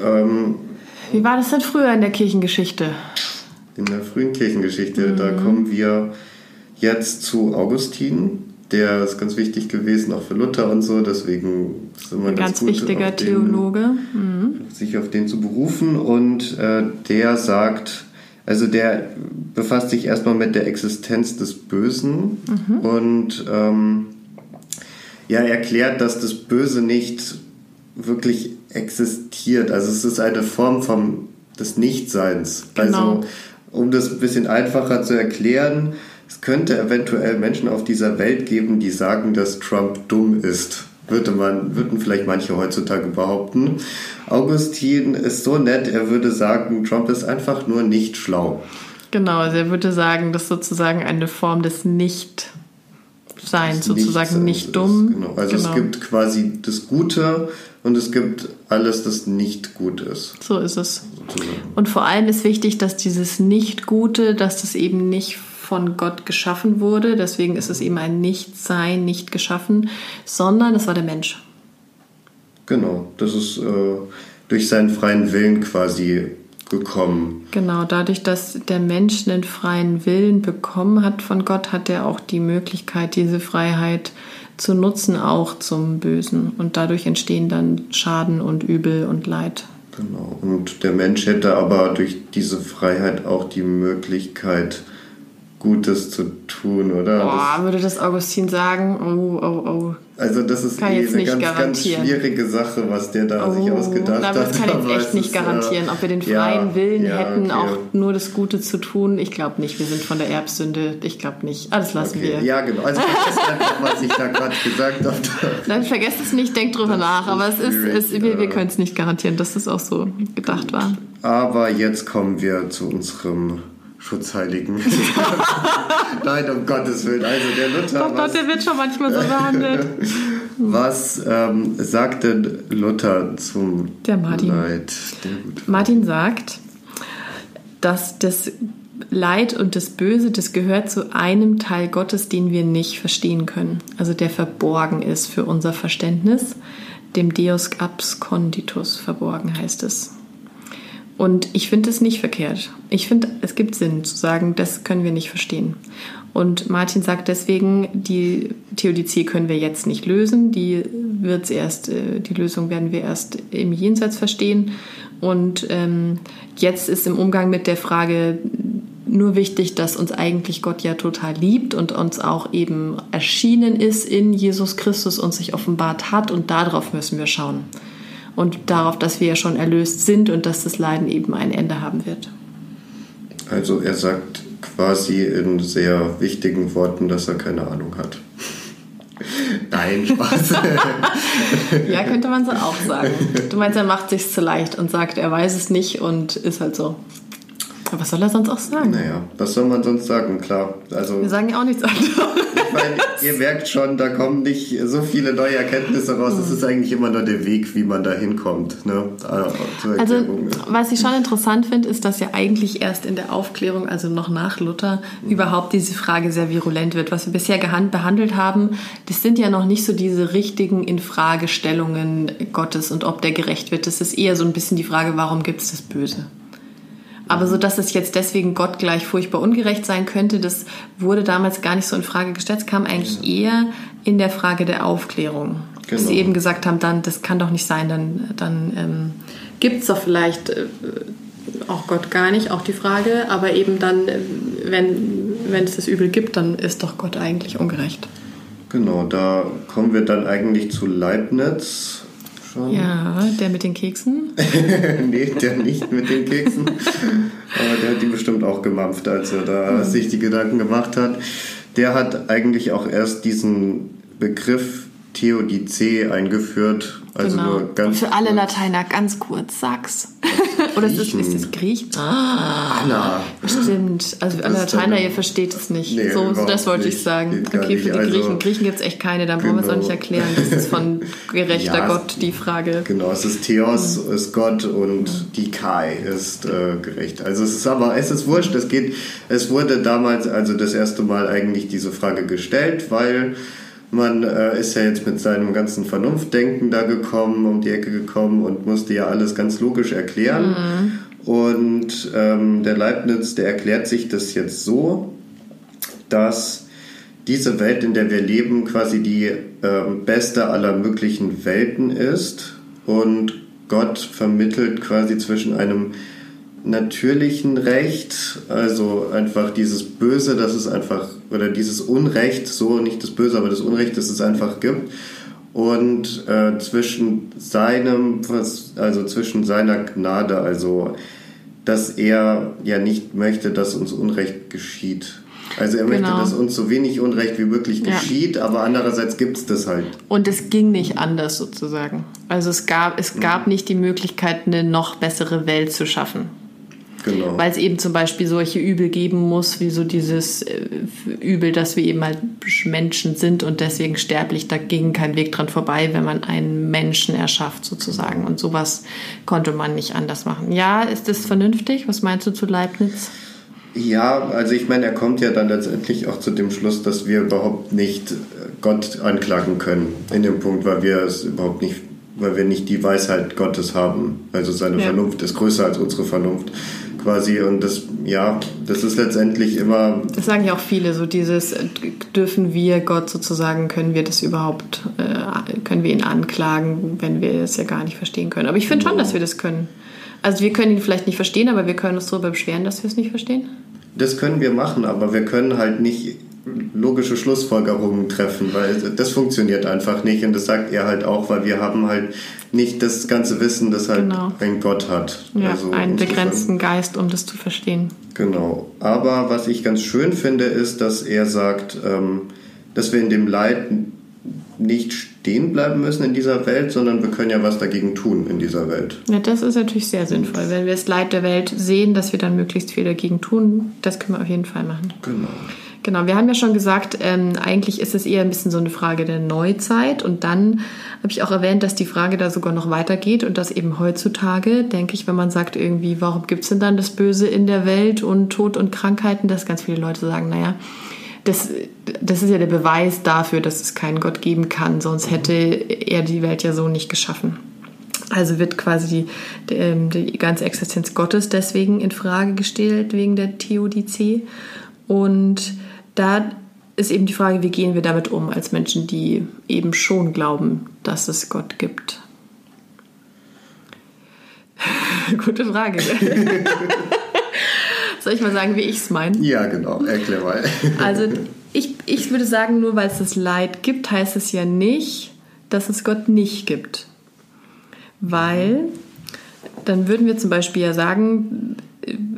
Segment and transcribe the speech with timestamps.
[0.05, 0.57] Ähm,
[1.13, 2.91] Wie war das denn früher in der Kirchengeschichte?
[3.77, 5.17] In der frühen Kirchengeschichte, mhm.
[5.17, 6.15] da kommen wir
[6.77, 8.55] jetzt zu Augustin.
[8.73, 12.61] Der ist ganz wichtig gewesen, auch für Luther und so, deswegen ist immer Ein ganz,
[12.61, 13.91] ganz wichtiger den- Theologe.
[14.13, 14.67] Mhm.
[14.73, 18.05] sich auf den zu berufen und äh, der sagt,
[18.45, 19.11] also der
[19.55, 22.39] befasst sich erstmal mit der Existenz des Bösen
[22.83, 24.07] und ähm,
[25.29, 27.37] ja, erklärt, dass das Böse nicht
[27.97, 29.71] wirklich existiert.
[29.71, 32.67] Also es ist eine Form vom, des Nichtseins.
[32.75, 33.17] Genau.
[33.17, 33.25] Also
[33.73, 35.95] um das ein bisschen einfacher zu erklären,
[36.29, 40.85] es könnte eventuell Menschen auf dieser Welt geben, die sagen, dass Trump dumm ist.
[41.09, 43.77] Würde man, würden vielleicht manche heutzutage behaupten.
[44.29, 48.65] Augustin ist so nett, er würde sagen, Trump ist einfach nur nicht schlau.
[49.13, 54.77] Genau, also er würde sagen, das ist sozusagen eine Form des Nicht-Seins, sozusagen Nichts nicht
[54.77, 55.09] dumm.
[55.09, 55.35] Ist, genau.
[55.37, 55.69] Also Genau.
[55.69, 57.51] es gibt quasi das Gute
[57.85, 60.35] und es gibt alles, das nicht gut ist.
[60.43, 61.03] So ist es.
[61.29, 61.53] sozusagen.
[61.77, 66.81] Und vor allem ist wichtig, dass dieses Nicht-Gute, dass das eben nicht von Gott geschaffen
[66.81, 69.91] wurde, deswegen ist es eben ein Nichtsein, nicht geschaffen,
[70.25, 71.43] sondern es war der Mensch.
[72.67, 73.99] Genau, das ist äh,
[74.49, 76.31] durch seinen freien Willen quasi
[76.71, 77.47] gekommen.
[77.53, 82.21] Genau, dadurch, dass der Mensch einen freien Willen bekommen hat von Gott, hat er auch
[82.21, 84.13] die Möglichkeit, diese Freiheit
[84.57, 86.53] zu nutzen, auch zum Bösen.
[86.59, 89.65] Und dadurch entstehen dann Schaden und Übel und Leid.
[89.97, 90.39] Genau.
[90.43, 94.83] Und der Mensch hätte aber durch diese Freiheit auch die Möglichkeit,
[95.67, 97.25] Gutes zu tun, oder?
[97.25, 99.01] Boah, würde das Augustin sagen?
[99.01, 99.95] Oh, oh, oh.
[100.17, 103.75] Das, also das ist eh eine ganz, ganz schwierige Sache, was der da sich Oh,
[103.75, 104.37] ausgedacht aber hat.
[104.37, 105.89] das kann ich echt nicht ist, äh, garantieren.
[105.91, 107.53] Ob wir den ja, freien Willen ja, hätten, okay.
[107.53, 109.19] auch nur das Gute zu tun.
[109.19, 109.81] Ich glaube nicht.
[109.81, 110.99] Wir sind von der Erbsünde.
[111.03, 111.73] Ich glaube nicht.
[111.73, 112.37] Alles lassen Okay.
[112.39, 112.43] wir.
[112.43, 112.85] Ja, genau.
[112.85, 115.17] Also vergesst einfach, was ich da gerade gesagt habe.
[115.67, 117.27] Nein, vergesst es nicht, denkt drüber nach.
[117.27, 118.51] Aber es ist, es, wir, wir ja.
[118.51, 120.07] können es nicht garantieren, dass das auch so
[120.37, 120.97] gedacht war.
[121.23, 123.63] Aber jetzt kommen wir zu unserem
[123.99, 124.77] Schutzheiligen.
[126.25, 127.25] Nein, um Gottes Willen.
[127.25, 129.87] Also der Luther, Oh Gott, was, der wird schon manchmal so behandelt.
[130.59, 134.49] was ähm, sagt denn Luther zum Der Martin.
[134.49, 134.93] Leid?
[135.25, 135.31] Der
[135.67, 136.59] Martin sagt,
[137.81, 138.53] dass das
[139.11, 143.79] Leid und das Böse, das gehört zu einem Teil Gottes, den wir nicht verstehen können.
[143.99, 146.57] Also der verborgen ist für unser Verständnis.
[147.15, 150.13] Dem Deus absconditus verborgen heißt es.
[151.19, 152.71] Und ich finde es nicht verkehrt.
[152.91, 155.77] Ich finde, es gibt Sinn zu sagen, das können wir nicht verstehen.
[156.35, 160.53] Und Martin sagt deswegen, die Theodizee können wir jetzt nicht lösen.
[160.53, 164.73] Die wird's erst, äh, die Lösung werden wir erst im Jenseits verstehen.
[165.23, 166.19] Und ähm,
[166.59, 168.39] jetzt ist im Umgang mit der Frage
[169.07, 174.07] nur wichtig, dass uns eigentlich Gott ja total liebt und uns auch eben erschienen ist
[174.07, 176.31] in Jesus Christus und sich offenbart hat.
[176.31, 177.65] Und darauf müssen wir schauen
[178.37, 181.81] und darauf, dass wir ja schon erlöst sind und dass das Leiden eben ein Ende
[181.81, 182.31] haben wird.
[183.51, 188.19] Also er sagt quasi in sehr wichtigen Worten, dass er keine Ahnung hat.
[189.71, 190.55] Nein, Spaß.
[191.89, 193.11] Ja, könnte man so auch sagen.
[193.49, 196.61] Du meinst, er macht sich's zu leicht und sagt, er weiß es nicht und ist
[196.61, 196.97] halt so.
[197.89, 198.91] Aber was soll er sonst auch sagen?
[198.91, 200.41] naja, was soll man sonst sagen?
[200.41, 202.07] Klar, also Wir sagen ja auch nichts anderes.
[202.09, 206.35] ich meine, ihr merkt schon, da kommen nicht so viele neue Erkenntnisse raus.
[206.39, 208.85] Es ist eigentlich immer nur der Weg, wie man da hinkommt.
[208.87, 209.05] Ne?
[209.19, 209.31] Zur
[209.99, 210.49] Also, Erklärung.
[210.69, 214.29] was ich schon interessant finde, ist, dass ja eigentlich erst in der Aufklärung, also noch
[214.29, 217.13] nach Luther, überhaupt diese Frage sehr virulent wird.
[217.13, 218.71] Was wir bisher behandelt haben,
[219.07, 223.87] das sind ja noch nicht so diese richtigen Infragestellungen Gottes und ob der gerecht wird.
[223.87, 226.27] Das ist eher so ein bisschen die Frage, warum gibt es das Böse?
[227.29, 230.65] Aber so, dass es jetzt deswegen Gott gleich furchtbar ungerecht sein könnte, das
[230.99, 232.61] wurde damals gar nicht so in Frage gestellt.
[232.61, 233.67] Es kam eigentlich eher
[234.05, 235.57] in der Frage der Aufklärung.
[235.91, 236.09] Dass Genau.
[236.11, 239.11] sie eben gesagt haben, dann, das kann doch nicht sein, dann, dann ähm,
[239.61, 240.67] gibt es doch vielleicht äh,
[241.69, 244.19] auch Gott gar nicht, auch die Frage, aber eben dann, äh,
[244.65, 248.09] wenn, wenn es das Übel gibt, dann ist doch Gott eigentlich ungerecht.
[248.69, 252.03] Genau, da kommen wir dann eigentlich zu Leibniz.
[252.57, 252.73] Schon.
[252.73, 254.33] Ja, der mit den Keksen.
[255.11, 256.63] nee, der nicht mit den Keksen.
[256.67, 261.19] Aber der hat die bestimmt auch gemampft, als er da sich die Gedanken gemacht hat.
[261.77, 267.03] Der hat eigentlich auch erst diesen Begriff Theodizee eingeführt.
[267.19, 267.51] Also genau.
[267.59, 268.33] nur ganz Und für alle.
[268.33, 270.09] Lateiner ganz kurz, sag's.
[270.77, 271.91] Oder ist das, ist das Griechen?
[271.97, 273.21] Ah, Anna.
[273.47, 274.17] stimmt.
[274.21, 275.97] Also alle Lateiner, dann- ihr versteht es nicht.
[275.97, 277.05] Nee, so, das wollte ich nicht.
[277.05, 277.45] sagen.
[277.51, 278.39] Geht Okay, für die Also, Griechen.
[278.39, 279.79] Griechen gibt es echt keine, da brauchen wir es auch genau.
[279.79, 280.29] nicht erklären.
[280.37, 281.01] Das ist von
[281.33, 282.83] gerechter Ja, Gott die Frage.
[282.85, 287.23] Genau, es ist Theos, ist Gott und die Kai ist äh, gerecht.
[287.23, 288.95] Also es ist aber, es ist wurscht, es geht,
[289.29, 293.37] es wurde damals also das erste Mal eigentlich diese Frage gestellt, weil
[293.91, 298.45] man äh, ist ja jetzt mit seinem ganzen Vernunftdenken da gekommen, um die Ecke gekommen
[298.45, 300.99] und musste ja alles ganz logisch erklären.
[301.25, 305.13] Und ähm, der Leibniz, der erklärt sich das jetzt so,
[306.09, 306.67] dass
[307.27, 312.55] diese Welt, in der wir leben, quasi die ähm, beste aller möglichen Welten ist
[312.87, 313.35] und
[313.69, 315.93] Gott vermittelt quasi zwischen einem
[316.67, 323.11] natürlichen Recht, also einfach dieses Böse, das es einfach, oder dieses Unrecht, so nicht das
[323.11, 324.91] Böse, aber das Unrecht, das es einfach gibt,
[325.53, 328.21] und äh, zwischen seinem,
[328.77, 330.95] also zwischen seiner Gnade, also
[331.65, 335.21] dass er ja nicht möchte, dass uns Unrecht geschieht.
[335.59, 336.19] Also er möchte, genau.
[336.19, 338.45] dass uns so wenig Unrecht wie möglich geschieht, ja.
[338.45, 339.87] aber andererseits gibt es das halt.
[340.09, 342.05] Und es ging nicht anders sozusagen.
[342.29, 343.53] Also es gab, es gab mhm.
[343.53, 346.29] nicht die Möglichkeit, eine noch bessere Welt zu schaffen.
[347.07, 347.39] Genau.
[347.39, 350.67] Weil es eben zum Beispiel solche Übel geben muss, wie so dieses äh,
[351.21, 352.19] Übel, dass wir eben halt
[352.65, 354.49] Menschen sind und deswegen sterblich.
[354.49, 358.25] Da ging kein Weg dran vorbei, wenn man einen Menschen erschafft sozusagen.
[358.25, 358.83] Und sowas
[359.25, 360.51] konnte man nicht anders machen.
[360.51, 361.87] Ja, ist das vernünftig?
[361.87, 363.11] Was meinst du zu Leibniz?
[363.75, 367.21] Ja, also ich meine, er kommt ja dann letztendlich auch zu dem Schluss, dass wir
[367.21, 368.15] überhaupt nicht
[368.63, 371.77] Gott anklagen können in dem Punkt, weil wir es überhaupt nicht,
[372.17, 374.29] weil wir nicht die Weisheit Gottes haben.
[374.33, 374.85] Also seine ja.
[374.85, 376.51] Vernunft ist größer als unsere Vernunft
[377.07, 380.03] quasi und das, ja, das ist letztendlich immer.
[380.13, 381.55] Das sagen ja auch viele, so dieses,
[382.17, 387.43] dürfen wir Gott sozusagen, können wir das überhaupt, äh, können wir ihn anklagen, wenn wir
[387.43, 388.49] es ja gar nicht verstehen können.
[388.49, 389.69] Aber ich finde schon, dass wir das können.
[390.23, 392.91] Also wir können ihn vielleicht nicht verstehen, aber wir können uns darüber beschweren, dass wir
[392.91, 393.51] es nicht verstehen.
[393.95, 396.17] Das können wir machen, aber wir können halt nicht
[396.75, 401.45] logische Schlussfolgerungen treffen, weil das funktioniert einfach nicht und das sagt er halt auch, weil
[401.45, 402.15] wir haben halt
[402.53, 404.33] nicht das ganze Wissen, das halt genau.
[404.39, 405.25] ein Gott hat.
[405.35, 407.89] Ja, also einen begrenzten Geist, um das zu verstehen.
[408.15, 408.71] Genau.
[408.79, 412.23] Aber was ich ganz schön finde, ist, dass er sagt, ähm,
[412.75, 413.67] dass wir in dem Leid
[414.59, 418.39] nicht stehen bleiben müssen in dieser Welt, sondern wir können ja was dagegen tun in
[418.39, 418.99] dieser Welt.
[419.11, 420.45] Ja, das ist natürlich sehr sinnvoll.
[420.49, 423.99] Wenn wir das Leid der Welt sehen, dass wir dann möglichst viel dagegen tun, das
[423.99, 424.93] können wir auf jeden Fall machen.
[425.03, 425.29] Genau.
[425.87, 428.71] Genau, wir haben ja schon gesagt, ähm, eigentlich ist es eher ein bisschen so eine
[428.71, 430.03] Frage der Neuzeit.
[430.03, 430.63] Und dann
[431.01, 434.65] habe ich auch erwähnt, dass die Frage da sogar noch weitergeht und dass eben heutzutage,
[434.65, 437.67] denke ich, wenn man sagt irgendwie, warum gibt es denn dann das Böse in der
[437.67, 440.57] Welt und Tod und Krankheiten, dass ganz viele Leute sagen, naja,
[441.23, 441.51] das,
[442.01, 446.03] das ist ja der Beweis dafür, dass es keinen Gott geben kann, sonst hätte er
[446.03, 447.37] die Welt ja so nicht geschaffen.
[448.11, 449.07] Also wird quasi
[449.49, 454.23] die, ähm, die ganze Existenz Gottes deswegen in Frage gestellt wegen der Theodizee.
[454.89, 455.55] Und
[455.97, 456.31] da
[456.77, 460.67] ist eben die Frage, wie gehen wir damit um als Menschen, die eben schon glauben,
[460.83, 462.01] dass es Gott gibt.
[465.25, 465.83] Gute Frage.
[468.01, 469.19] Soll ich mal sagen, wie ich es meine?
[469.19, 469.83] Ja, genau.
[469.85, 470.45] Erklär mal.
[470.83, 471.09] also
[471.53, 475.13] ich, ich würde sagen, nur weil es das Leid gibt, heißt es ja nicht,
[475.49, 476.87] dass es Gott nicht gibt.
[478.01, 478.65] Weil
[479.65, 481.57] dann würden wir zum Beispiel ja sagen,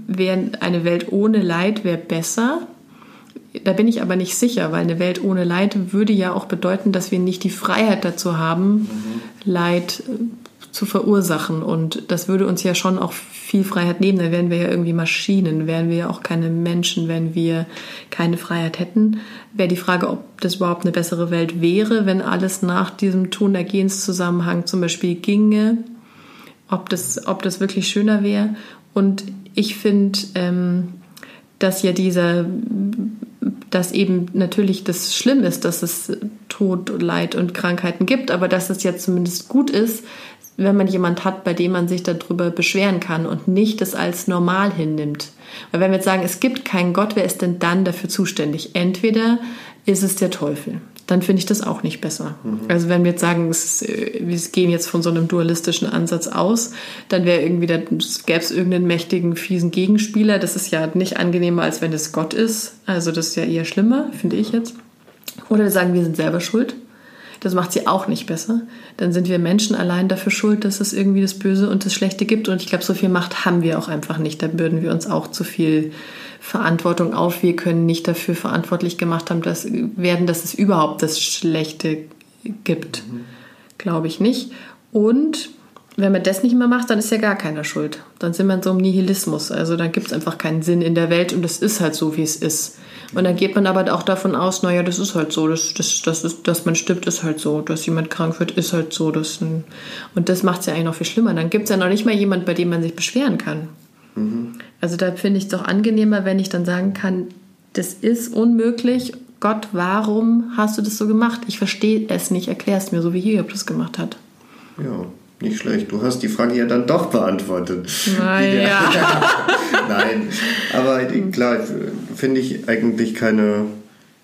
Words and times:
wäre 0.07 0.51
eine 0.61 0.85
Welt 0.85 1.13
ohne 1.13 1.41
Leid 1.41 1.85
wäre 1.85 1.99
besser 1.99 2.67
da 3.65 3.73
bin 3.73 3.89
ich 3.89 4.03
aber 4.03 4.17
nicht 4.17 4.37
sicher, 4.37 4.73
weil 4.73 4.83
eine 4.83 4.99
Welt 4.99 5.23
ohne 5.23 5.45
Leid 5.45 5.93
würde 5.93 6.13
ja 6.13 6.33
auch 6.33 6.45
bedeuten, 6.45 6.93
dass 6.93 7.11
wir 7.11 7.19
nicht 7.19 7.45
die 7.45 7.51
Freiheit 7.51 8.05
dazu 8.05 8.37
haben, 8.37 8.73
mhm. 8.73 8.89
Leid 9.45 10.03
äh, 10.07 10.71
zu 10.71 10.85
verursachen. 10.85 11.63
Und 11.63 12.03
das 12.09 12.29
würde 12.29 12.47
uns 12.47 12.63
ja 12.63 12.75
schon 12.75 12.99
auch 12.99 13.13
viel 13.13 13.65
Freiheit 13.65 14.01
nehmen. 14.01 14.19
Dann 14.19 14.33
wären 14.33 14.51
wir 14.51 14.59
ja 14.59 14.69
irgendwie 14.69 14.93
Maschinen, 14.93 15.67
wären 15.67 15.89
wir 15.89 15.97
ja 15.97 16.11
auch 16.11 16.23
keine 16.23 16.51
Menschen, 16.51 17.09
wenn 17.09 17.35
wir 17.35 17.67
keine 18.11 18.37
Freiheit 18.37 18.79
hätten. 18.79 19.21
Wäre 19.55 19.69
die 19.69 19.77
Frage, 19.77 20.11
ob 20.11 20.41
das 20.43 20.57
überhaupt 20.57 20.83
eine 20.83 20.93
bessere 20.93 21.31
Welt 21.31 21.63
wäre, 21.63 22.05
wenn 22.05 22.21
alles 22.21 22.61
nach 22.61 22.91
diesem 22.91 23.31
Tun-Ergehens-Zusammenhang 23.31 24.67
zum 24.67 24.83
Beispiel 24.83 25.15
ginge, 25.15 25.79
ob 26.69 26.91
das, 26.91 27.27
ob 27.27 27.43
das 27.43 27.61
wirklich 27.61 27.89
schöner 27.89 28.23
wäre. 28.23 28.51
Und 28.93 29.25
ich 29.55 29.77
finde, 29.77 30.19
ähm, 30.35 30.89
dass 31.59 31.83
ja 31.83 31.93
dieser 31.93 32.45
dass 33.71 33.93
eben 33.93 34.27
natürlich 34.33 34.85
das 34.85 35.15
schlimm 35.15 35.45
ist, 35.45 35.65
dass 35.65 35.83
es 35.83 36.17
Tod, 36.49 37.03
Leid 37.03 37.35
und 37.35 37.55
Krankheiten 37.55 38.07
gibt, 38.07 38.31
aber 38.31 38.49
dass 38.49 38.71
es 38.71 38.83
ja 38.83 38.97
zumindest 38.97 39.49
gut 39.49 39.71
ist, 39.71 40.05
wenn 40.57 40.77
man 40.77 40.89
jemand 40.89 41.25
hat, 41.25 41.45
bei 41.45 41.55
dem 41.55 41.73
man 41.73 41.87
sich 41.87 42.03
darüber 42.03 42.51
beschweren 42.51 42.99
kann 42.99 43.27
und 43.27 43.47
nicht 43.47 43.81
das 43.81 43.95
als 43.95 44.27
normal 44.27 44.73
hinnimmt. 44.73 45.29
Weil 45.71 45.81
wenn 45.81 45.91
wir 45.93 45.97
jetzt 45.99 46.05
sagen, 46.05 46.23
es 46.25 46.41
gibt 46.41 46.65
keinen 46.65 46.93
Gott, 46.93 47.15
wer 47.15 47.25
ist 47.25 47.43
denn 47.43 47.59
dann 47.59 47.85
dafür 47.85 48.09
zuständig? 48.09 48.75
Entweder 48.75 49.39
ist 49.87 50.03
es 50.03 50.17
der 50.17 50.31
Teufel 50.31 50.81
dann 51.09 51.23
finde 51.23 51.41
ich 51.41 51.47
das 51.47 51.63
auch 51.63 51.83
nicht 51.83 52.03
besser. 52.03 52.35
Mhm. 52.45 52.61
Also 52.69 52.89
wenn 52.91 53.03
wir 53.03 53.13
jetzt 53.13 53.23
sagen, 53.23 53.49
es, 53.49 53.81
äh, 53.83 54.21
wir 54.21 54.39
gehen 54.53 54.71
jetzt 54.71 54.89
von 54.89 55.03
so 55.03 55.09
einem 55.09 55.27
dualistischen 55.27 55.89
Ansatz 55.89 56.29
aus, 56.29 56.73
dann 57.09 57.25
wäre 57.25 57.41
irgendwie, 57.41 57.67
da 57.67 57.79
gäbe 57.79 58.39
es 58.39 58.51
irgendeinen 58.51 58.87
mächtigen, 58.87 59.35
fiesen 59.35 59.71
Gegenspieler. 59.71 60.39
Das 60.39 60.55
ist 60.55 60.71
ja 60.71 60.87
nicht 60.93 61.17
angenehmer, 61.17 61.63
als 61.63 61.81
wenn 61.81 61.95
es 61.95 62.13
Gott 62.13 62.35
ist. 62.35 62.75
Also 62.85 63.11
das 63.11 63.29
ist 63.29 63.37
ja 63.37 63.45
eher 63.45 63.65
schlimmer, 63.65 64.11
finde 64.13 64.37
ich 64.37 64.53
jetzt. 64.53 64.75
Oder 65.49 65.65
wir 65.65 65.71
sagen, 65.71 65.95
wir 65.95 66.05
sind 66.05 66.17
selber 66.17 66.41
schuld. 66.41 66.77
Das 67.41 67.55
macht 67.55 67.73
sie 67.73 67.87
auch 67.87 68.09
nicht 68.09 68.27
besser. 68.27 68.63
Dann 68.97 69.13
sind 69.13 69.29
wir 69.29 69.39
Menschen 69.39 69.77
allein 69.77 70.09
dafür 70.09 70.33
schuld, 70.33 70.65
dass 70.65 70.81
es 70.81 70.93
irgendwie 70.93 71.21
das 71.21 71.35
Böse 71.35 71.71
und 71.71 71.85
das 71.85 71.95
Schlechte 71.95 72.25
gibt. 72.25 72.49
Und 72.49 72.61
ich 72.63 72.69
glaube, 72.69 72.85
so 72.85 72.95
viel 72.95 73.09
Macht 73.09 73.45
haben 73.45 73.63
wir 73.63 73.79
auch 73.79 73.89
einfach 73.89 74.19
nicht. 74.19 74.43
Da 74.43 74.59
würden 74.59 74.83
wir 74.83 74.91
uns 74.91 75.07
auch 75.07 75.29
zu 75.29 75.45
viel 75.45 75.93
Verantwortung 76.41 77.15
auf. 77.15 77.43
Wir 77.43 77.55
können 77.55 77.87
nicht 77.87 78.09
dafür 78.09 78.35
verantwortlich 78.35 78.99
gemacht 78.99 79.31
haben, 79.31 79.43
dass, 79.43 79.67
werden, 79.71 80.27
dass 80.27 80.45
es 80.45 80.55
überhaupt 80.55 81.03
das 81.03 81.21
Schlechte 81.23 81.99
gibt. 82.65 83.05
Mhm. 83.07 83.25
Glaube 83.79 84.09
ich 84.09 84.19
nicht. 84.19 84.51
Und 84.93 85.51
wenn 85.97 86.13
man 86.13 86.23
das 86.23 86.43
nicht 86.43 86.57
mehr 86.57 86.69
macht, 86.69 86.91
dann 86.91 86.99
ist 87.01 87.11
ja 87.11 87.19
gar 87.19 87.37
keiner 87.37 87.65
schuld. 87.65 88.01
Dann 88.19 88.33
sind 88.33 88.47
wir 88.47 88.55
in 88.55 88.63
so 88.63 88.71
einem 88.71 88.79
Nihilismus. 88.79 89.51
Also 89.51 89.77
dann 89.77 89.91
gibt 89.91 90.07
es 90.07 90.13
einfach 90.13 90.39
keinen 90.39 90.63
Sinn 90.63 90.81
in 90.81 90.95
der 90.95 91.11
Welt 91.11 91.33
und 91.33 91.45
es 91.45 91.59
ist 91.59 91.81
halt 91.81 91.95
so, 91.95 92.17
wie 92.17 92.23
es 92.23 92.37
ist. 92.37 92.79
Und 93.15 93.25
dann 93.25 93.37
geht 93.37 93.55
man 93.55 93.67
aber 93.67 93.93
auch 93.95 94.03
davon 94.03 94.35
aus, 94.35 94.63
naja, 94.63 94.83
das 94.83 94.99
ist 94.99 95.15
halt 95.15 95.33
so, 95.33 95.49
das, 95.49 95.73
das, 95.73 96.03
das 96.03 96.25
ist, 96.25 96.47
dass 96.47 96.67
man 96.67 96.75
stirbt, 96.75 97.07
ist 97.07 97.23
halt 97.23 97.41
so, 97.41 97.63
dass 97.63 97.87
jemand 97.87 98.11
krank 98.11 98.39
wird, 98.39 98.51
ist 98.51 98.75
halt 98.75 98.93
so. 98.93 99.11
Das 99.11 99.39
und 99.39 100.29
das 100.29 100.43
macht 100.43 100.61
es 100.61 100.67
ja 100.67 100.75
eigentlich 100.75 100.85
noch 100.85 100.95
viel 100.95 101.07
schlimmer. 101.07 101.33
Dann 101.33 101.49
gibt 101.49 101.65
es 101.65 101.71
ja 101.71 101.79
noch 101.79 101.89
nicht 101.89 102.05
mal 102.05 102.15
jemand, 102.15 102.45
bei 102.45 102.55
dem 102.55 102.69
man 102.69 102.83
sich 102.83 102.95
beschweren 102.95 103.39
kann. 103.39 103.69
Mhm. 104.15 104.55
Also 104.81 104.97
da 104.97 105.13
finde 105.13 105.39
ich 105.39 105.45
es 105.45 105.51
doch 105.51 105.65
angenehmer, 105.65 106.25
wenn 106.27 106.39
ich 106.39 106.51
dann 106.51 106.67
sagen 106.67 106.93
kann, 106.93 107.29
das 107.73 107.95
ist 107.95 108.35
unmöglich. 108.35 109.13
Gott, 109.41 109.69
warum 109.73 110.53
hast 110.57 110.77
du 110.77 110.83
das 110.83 110.99
so 110.99 111.07
gemacht? 111.07 111.43
Ich 111.47 111.59
verstehe 111.59 112.07
es 112.09 112.31
nicht, 112.31 112.49
erklär 112.49 112.77
es 112.77 112.93
mir, 112.93 113.01
so 113.01 113.15
wie 113.15 113.21
Hiob 113.21 113.51
das 113.51 113.67
gemacht 113.67 113.99
hat. 113.99 114.17
Ja, 114.83 115.07
nicht 115.41 115.59
schlecht. 115.59 115.91
Du 115.93 116.03
hast 116.03 116.23
die 116.23 116.29
Frage 116.29 116.55
ja 116.57 116.67
dann 116.67 116.87
doch 116.87 117.07
beantwortet. 117.07 117.89
Naja. 118.19 118.81
Nein, 119.89 120.29
aber 120.77 121.05
klar, 121.31 121.59
finde 122.15 122.41
ich 122.41 122.69
eigentlich 122.69 123.15
keine, 123.15 123.67